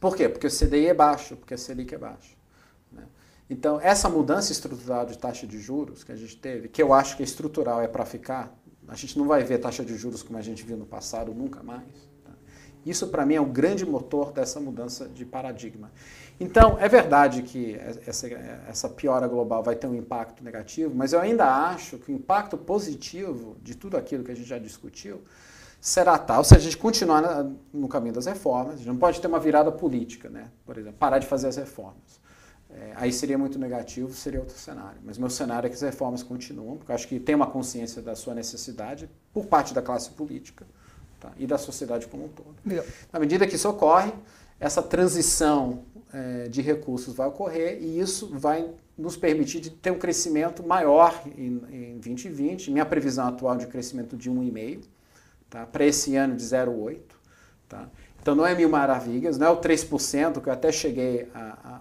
Por 0.00 0.16
quê? 0.16 0.28
Porque 0.28 0.46
o 0.46 0.50
CDI 0.50 0.86
é 0.86 0.94
baixo, 0.94 1.36
porque 1.36 1.54
a 1.54 1.58
Selic 1.58 1.92
é 1.92 1.98
baixo. 1.98 2.36
Né? 2.92 3.02
Então, 3.50 3.80
essa 3.80 4.08
mudança 4.08 4.52
estrutural 4.52 5.04
de 5.04 5.18
taxa 5.18 5.48
de 5.48 5.58
juros 5.58 6.04
que 6.04 6.12
a 6.12 6.16
gente 6.16 6.36
teve, 6.36 6.68
que 6.68 6.80
eu 6.80 6.92
acho 6.92 7.16
que 7.16 7.24
é 7.24 7.26
estrutural, 7.26 7.82
é 7.82 7.88
para 7.88 8.04
ficar, 8.04 8.56
a 8.86 8.94
gente 8.94 9.18
não 9.18 9.26
vai 9.26 9.42
ver 9.42 9.58
taxa 9.58 9.84
de 9.84 9.96
juros 9.96 10.22
como 10.22 10.38
a 10.38 10.42
gente 10.42 10.62
viu 10.62 10.76
no 10.76 10.86
passado, 10.86 11.34
nunca 11.34 11.60
mais. 11.60 12.07
Isso, 12.88 13.08
para 13.08 13.26
mim, 13.26 13.34
é 13.34 13.40
o 13.40 13.44
grande 13.44 13.84
motor 13.84 14.32
dessa 14.32 14.58
mudança 14.58 15.06
de 15.06 15.24
paradigma. 15.26 15.90
Então, 16.40 16.78
é 16.80 16.88
verdade 16.88 17.42
que 17.42 17.78
essa, 18.06 18.28
essa 18.66 18.88
piora 18.88 19.28
global 19.28 19.62
vai 19.62 19.76
ter 19.76 19.86
um 19.86 19.94
impacto 19.94 20.42
negativo, 20.42 20.94
mas 20.94 21.12
eu 21.12 21.20
ainda 21.20 21.44
acho 21.44 21.98
que 21.98 22.10
o 22.10 22.14
impacto 22.14 22.56
positivo 22.56 23.58
de 23.62 23.74
tudo 23.74 23.98
aquilo 23.98 24.24
que 24.24 24.30
a 24.30 24.34
gente 24.34 24.48
já 24.48 24.58
discutiu 24.58 25.20
será 25.78 26.16
tal 26.16 26.42
se 26.42 26.54
a 26.54 26.58
gente 26.58 26.78
continuar 26.78 27.46
no 27.72 27.88
caminho 27.88 28.14
das 28.14 28.24
reformas. 28.24 28.74
A 28.74 28.76
gente 28.78 28.88
não 28.88 28.96
pode 28.96 29.20
ter 29.20 29.26
uma 29.26 29.38
virada 29.38 29.70
política, 29.70 30.30
né? 30.30 30.50
por 30.64 30.78
exemplo, 30.78 30.98
parar 30.98 31.18
de 31.18 31.26
fazer 31.26 31.48
as 31.48 31.56
reformas. 31.56 32.18
É, 32.70 32.92
aí 32.96 33.12
seria 33.12 33.36
muito 33.36 33.58
negativo, 33.58 34.14
seria 34.14 34.40
outro 34.40 34.56
cenário. 34.56 34.98
Mas 35.04 35.18
meu 35.18 35.28
cenário 35.28 35.66
é 35.66 35.68
que 35.68 35.76
as 35.76 35.82
reformas 35.82 36.22
continuam, 36.22 36.78
porque 36.78 36.90
eu 36.90 36.94
acho 36.94 37.06
que 37.06 37.20
tem 37.20 37.34
uma 37.34 37.46
consciência 37.46 38.00
da 38.00 38.16
sua 38.16 38.34
necessidade 38.34 39.10
por 39.30 39.44
parte 39.44 39.74
da 39.74 39.82
classe 39.82 40.10
política 40.10 40.66
tá? 41.18 41.32
e 41.36 41.46
da 41.46 41.58
sociedade 41.58 42.06
como 42.06 42.26
um 42.26 42.28
todo. 42.28 42.54
Meu. 42.64 42.84
Na 43.12 43.18
medida 43.18 43.46
que 43.46 43.56
isso 43.56 43.68
ocorre, 43.68 44.12
essa 44.60 44.82
transição 44.82 45.84
é, 46.12 46.48
de 46.48 46.62
recursos 46.62 47.14
vai 47.14 47.28
ocorrer 47.28 47.78
e 47.80 48.00
isso 48.00 48.28
vai 48.32 48.68
nos 48.96 49.16
permitir 49.16 49.60
de 49.60 49.70
ter 49.70 49.92
um 49.92 49.98
crescimento 49.98 50.66
maior 50.66 51.22
em, 51.36 51.62
em 51.70 51.98
2020. 51.98 52.70
Minha 52.70 52.84
previsão 52.84 53.28
atual 53.28 53.56
de 53.56 53.66
crescimento 53.66 54.16
de 54.16 54.30
1,5% 54.30 54.82
tá? 55.48 55.66
para 55.66 55.84
esse 55.84 56.16
ano 56.16 56.34
de 56.34 56.42
0,8%. 56.42 56.98
Tá? 57.68 57.88
Então 58.20 58.34
não 58.34 58.46
é 58.46 58.54
mil 58.54 58.68
maravilhas, 58.68 59.38
não 59.38 59.46
é 59.46 59.50
o 59.50 59.58
3% 59.58 60.40
que 60.40 60.48
eu 60.48 60.52
até 60.52 60.72
cheguei 60.72 61.28
a, 61.34 61.38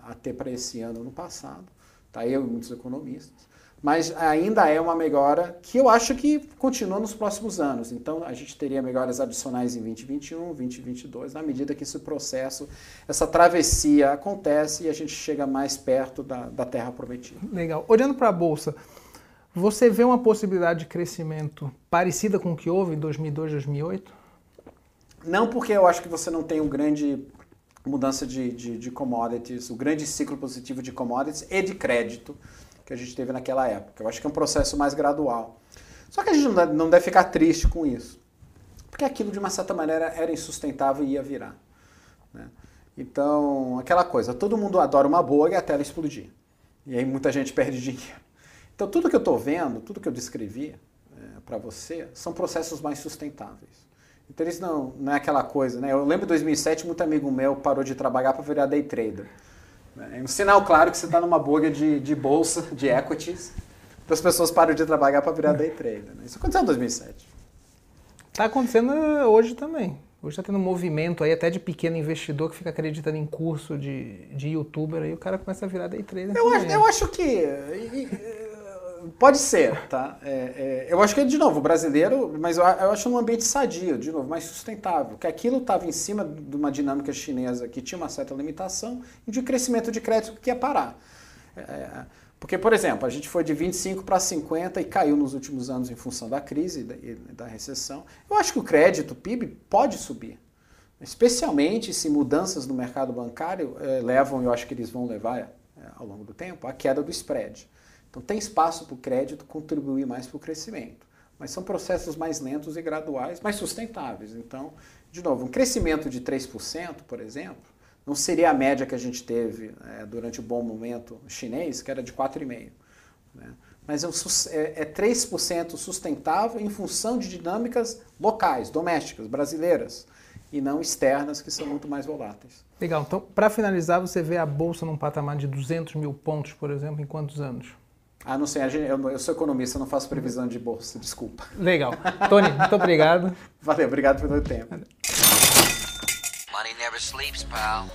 a, 0.08 0.12
a 0.12 0.14
ter 0.14 0.34
para 0.34 0.52
esse 0.52 0.82
ano 0.82 1.04
no 1.04 1.12
passado, 1.12 1.66
tá? 2.12 2.28
eu 2.28 2.44
e 2.44 2.46
muitos 2.46 2.70
economistas, 2.72 3.47
mas 3.88 4.14
ainda 4.18 4.68
é 4.68 4.82
uma 4.82 4.94
melhora 4.94 5.58
que 5.62 5.78
eu 5.78 5.88
acho 5.88 6.14
que 6.14 6.40
continua 6.60 7.00
nos 7.00 7.14
próximos 7.14 7.58
anos. 7.58 7.90
Então 7.94 8.22
a 8.22 8.34
gente 8.34 8.58
teria 8.58 8.82
melhoras 8.82 9.22
adicionais 9.22 9.78
em 9.78 9.82
2021, 9.82 10.54
2022, 10.56 11.34
na 11.34 11.42
medida 11.42 11.74
que 11.74 11.84
esse 11.84 11.98
processo, 12.00 12.68
essa 13.08 13.26
travessia 13.26 14.12
acontece 14.12 14.84
e 14.84 14.90
a 14.90 14.94
gente 14.94 15.14
chega 15.14 15.48
mais 15.48 15.78
perto 15.78 16.22
da, 16.22 16.50
da 16.50 16.66
terra 16.66 16.92
prometida. 16.92 17.40
Legal. 17.50 17.86
Olhando 17.88 18.14
para 18.14 18.28
a 18.28 18.32
Bolsa, 18.34 18.76
você 19.56 19.90
vê 19.90 20.04
uma 20.04 20.18
possibilidade 20.18 20.82
de 20.82 20.88
crescimento 20.88 21.72
parecida 21.90 22.38
com 22.38 22.52
o 22.52 22.58
que 22.58 22.70
houve 22.70 22.94
em 22.94 23.00
2002, 23.00 23.54
2008? 23.54 24.12
Não, 25.24 25.48
porque 25.48 25.72
eu 25.72 25.88
acho 25.88 26.02
que 26.02 26.10
você 26.10 26.30
não 26.30 26.44
tem 26.44 26.60
um 26.60 26.68
grande 26.68 27.26
mudança 27.86 28.28
de, 28.28 28.52
de, 28.52 28.78
de, 28.78 28.92
commodities, 28.92 29.70
o 29.70 29.76
grande 29.76 30.06
ciclo 30.06 30.36
positivo 30.36 30.82
de 30.82 30.92
commodities 30.92 31.48
e 31.50 31.62
de 31.62 31.74
crédito 31.74 32.36
que 32.88 32.94
a 32.94 32.96
gente 32.96 33.14
teve 33.14 33.34
naquela 33.34 33.68
época. 33.68 34.02
Eu 34.02 34.08
acho 34.08 34.22
que 34.22 34.26
é 34.26 34.30
um 34.30 34.34
processo 34.34 34.78
mais 34.78 34.94
gradual. 34.94 35.60
Só 36.10 36.24
que 36.24 36.30
a 36.30 36.34
gente 36.34 36.48
não 36.74 36.90
deve, 36.90 37.04
ficar 37.04 37.26
triste 37.26 37.68
com 37.68 37.86
isso. 37.86 38.18
porque 38.90 39.04
aquilo 39.04 39.30
de 39.30 39.38
uma 39.38 39.50
certa 39.50 39.74
maneira 39.74 40.06
era 40.06 40.32
insustentável 40.32 41.04
e 41.06 41.10
ia 41.10 41.22
virar. 41.22 41.54
Né? 42.34 42.48
Então, 42.98 43.78
aquela 43.78 44.06
coisa, 44.06 44.34
todo 44.34 44.58
mundo 44.58 44.80
adora 44.80 45.06
uma 45.06 45.22
boa 45.22 45.50
e 45.50 45.56
até 45.56 45.74
ela 45.74 45.82
explodir. 45.82 46.30
E 46.86 46.98
aí 46.98 47.04
muita 47.04 47.30
gente 47.30 47.52
perde 47.52 47.78
dinheiro. 47.84 48.22
Então, 48.74 48.88
tudo 48.88 49.10
que 49.10 49.16
eu 49.18 49.20
estou 49.20 49.38
vendo, 49.38 49.82
tudo 49.82 50.00
que 50.00 50.08
eu 50.08 50.14
descrevi 50.14 50.74
é, 51.18 51.40
para 51.46 51.58
você, 51.58 52.08
são 52.14 52.32
processos 52.32 52.80
mais 52.80 53.00
sustentáveis. 53.00 53.86
Então, 54.30 54.48
isso 54.48 54.62
não, 54.62 54.94
não 54.98 55.12
é 55.12 55.18
aquela 55.18 55.44
coisa, 55.44 55.82
né? 55.82 55.92
Eu 55.92 56.06
lembro 56.06 56.26
de 56.26 56.30
2007, 56.30 56.88
muito 56.88 57.02
amigo 57.02 57.30
meu 57.30 57.58
parou 57.58 57.84
de 57.84 57.96
trabalhar 57.96 58.32
para 58.32 58.44
virar 58.44 58.66
day 58.66 58.84
trader. 58.84 59.28
É 60.14 60.22
um 60.22 60.28
sinal 60.28 60.64
claro 60.64 60.92
que 60.92 60.98
você 60.98 61.06
está 61.06 61.20
numa 61.20 61.40
bolha 61.40 61.70
de, 61.70 62.00
de 62.00 62.16
bolsa, 62.16 62.64
de 62.72 62.88
equities, 62.88 63.52
então 64.06 64.14
as 64.14 64.22
pessoas 64.22 64.52
param 64.52 64.74
de 64.74 64.86
trabalhar 64.86 65.22
para 65.22 65.32
virar 65.32 65.54
day 65.54 65.70
trader. 65.70 66.16
Né? 66.16 66.24
Isso 66.26 66.38
aconteceu 66.38 66.62
em 66.62 66.66
2007. 66.66 67.28
Está 68.32 68.46
acontecendo 68.46 68.92
hoje 68.92 69.56
também. 69.56 69.98
Hoje 70.22 70.34
está 70.34 70.44
tendo 70.44 70.58
um 70.58 70.62
movimento 70.62 71.24
aí 71.24 71.32
até 71.32 71.50
de 71.50 71.60
pequeno 71.60 71.96
investidor 71.96 72.50
que 72.50 72.56
fica 72.56 72.70
acreditando 72.70 73.18
em 73.18 73.26
curso 73.26 73.78
de, 73.78 74.26
de 74.36 74.50
youtuber 74.50 75.04
aí 75.04 75.14
o 75.14 75.18
cara 75.18 75.38
começa 75.38 75.66
a 75.66 75.68
virar 75.70 75.88
day 75.88 76.02
trader. 76.02 76.36
Eu, 76.36 76.50
acho, 76.50 76.66
eu 76.66 76.86
acho 76.86 77.08
que 77.10 77.46
pode 79.20 79.38
ser, 79.38 79.88
tá? 79.88 80.18
É, 80.22 80.30
é, 80.30 80.88
eu 80.90 81.02
acho 81.02 81.14
que, 81.14 81.24
de 81.24 81.38
novo, 81.38 81.60
o 81.60 81.62
brasileiro, 81.62 82.36
mas 82.40 82.58
eu, 82.58 82.66
acho 82.66 83.10
num 83.10 83.18
ambiente 83.18 83.44
sadio, 83.44 83.98
de 83.98 84.12
novo, 84.12 84.28
mais 84.28 84.44
sustentável, 84.44 85.18
que 85.18 85.28
aquilo 85.28 85.58
estava 85.58 85.86
em 85.86 85.92
cima 85.92 86.26
de 86.26 86.56
uma 86.56 86.72
dinâmica 86.72 87.12
chinesa 87.14 87.68
que 87.68 87.82
tinha 87.82 87.98
uma 87.98 88.10
certa 88.10 88.34
limitação 88.34 89.02
e 89.28 89.32
de 89.32 89.42
crescimento 89.42 89.92
de 89.92 90.02
crédito 90.02 90.40
que 90.40 90.50
ia 90.50 90.56
parar. 90.56 90.98
É, 91.56 92.06
porque, 92.40 92.58
por 92.58 92.72
exemplo, 92.72 93.06
a 93.06 93.10
gente 93.10 93.28
foi 93.28 93.44
de 93.44 93.54
25 93.54 94.04
para 94.04 94.20
50 94.20 94.80
e 94.80 94.86
caiu 94.86 95.16
nos 95.16 95.34
últimos 95.34 95.70
anos 95.70 95.90
em 95.90 95.96
função 95.96 96.30
da 96.30 96.40
crise 96.40 96.82
e 97.02 97.16
da, 97.34 97.48
recessão. 97.48 98.06
Eu 98.30 98.38
acho 98.38 98.54
que 98.54 98.60
o 98.60 98.64
crédito, 98.64 99.12
o 99.12 99.16
PIB, 99.16 99.48
pode 99.70 99.98
subir. 99.98 100.40
Especialmente 101.02 101.94
se 101.94 102.10
mudanças 102.10 102.68
no 102.68 102.74
mercado 102.74 103.12
bancário 103.12 103.76
eh, 103.80 104.02
levam, 104.04 104.44
eu 104.44 104.52
acho 104.52 104.68
que 104.68 104.74
eles 104.74 104.90
vão 104.90 105.06
levar 105.06 105.40
eh, 105.40 105.50
ao 105.96 106.06
longo 106.06 106.24
do 106.24 106.34
tempo, 106.34 106.68
a 106.68 106.74
queda 106.74 107.02
do 107.02 107.12
spread. 107.12 107.68
Então 108.10 108.22
tem 108.22 108.38
espaço 108.38 108.86
para 108.86 108.94
o 108.94 108.98
crédito 108.98 109.46
contribuir 109.46 110.06
mais 110.06 110.28
para 110.28 110.38
o 110.38 110.40
crescimento. 110.40 111.06
Mas 111.40 111.52
são 111.52 111.64
processos 111.64 112.16
mais 112.16 112.40
lentos 112.40 112.78
e 112.78 112.82
graduais, 112.82 113.40
mais 113.42 113.56
sustentáveis. 113.58 114.34
Então, 114.34 114.74
de 115.12 115.24
novo, 115.24 115.46
um 115.46 115.48
crescimento 115.48 116.10
de 116.10 116.20
3%, 116.22 117.04
por 117.08 117.20
exemplo, 117.20 117.72
não 118.06 118.16
seria 118.16 118.50
a 118.50 118.54
média 118.54 118.86
que 118.86 118.96
a 118.96 118.98
gente 118.98 119.24
teve 119.24 119.74
é, 120.00 120.06
durante 120.06 120.40
o 120.40 120.44
bom 120.44 120.64
momento 120.64 121.20
chinês, 121.28 121.82
que 121.82 121.92
era 121.92 122.02
de 122.02 122.14
4,5%. 122.14 122.70
Né? 123.36 123.54
Mas 123.86 124.04
é, 124.04 124.56
é, 124.56 124.82
é 124.82 124.86
3% 124.86 125.78
sustentável 125.78 126.60
em 126.60 126.70
função 126.70 127.18
de 127.18 127.30
dinâmicas 127.30 128.02
locais, 128.20 128.70
domésticas, 128.70 129.28
brasileiras, 129.28 130.08
e 130.52 130.62
não 130.62 130.80
externas, 130.80 131.42
que 131.42 131.52
são 131.52 131.68
muito 131.68 131.88
mais 131.88 132.06
voláteis. 132.06 132.66
Legal. 132.80 133.04
Então, 133.06 133.20
para 133.20 133.50
finalizar, 133.50 134.00
você 134.00 134.22
vê 134.22 134.38
a 134.38 134.46
Bolsa 134.46 134.86
num 134.86 134.98
patamar 134.98 135.36
de 135.36 135.48
200 135.48 135.96
mil 135.96 136.14
pontos, 136.14 136.54
por 136.54 136.72
exemplo, 136.72 137.02
em 137.02 137.06
quantos 137.06 137.42
anos? 137.42 137.68
Ah, 138.30 138.38
não 138.38 138.46
sei, 138.46 138.62
eu, 138.64 139.10
eu 139.10 139.18
sou 139.20 139.34
economista, 139.34 139.80
não 139.80 139.88
faço 139.88 140.10
previsão 140.10 140.46
de 140.50 140.60
bolsa, 140.60 141.00
desculpa. 141.00 141.46
Legal. 141.58 141.94
Tony, 142.28 142.52
muito 142.52 142.76
obrigado. 142.76 143.34
Valeu, 143.62 143.88
obrigado 143.88 144.20
pelo 144.20 144.42
tempo. 144.42 144.76
Money 146.52 146.74
never 146.78 147.00
sleeps, 147.00 147.46
pal. 147.46 147.88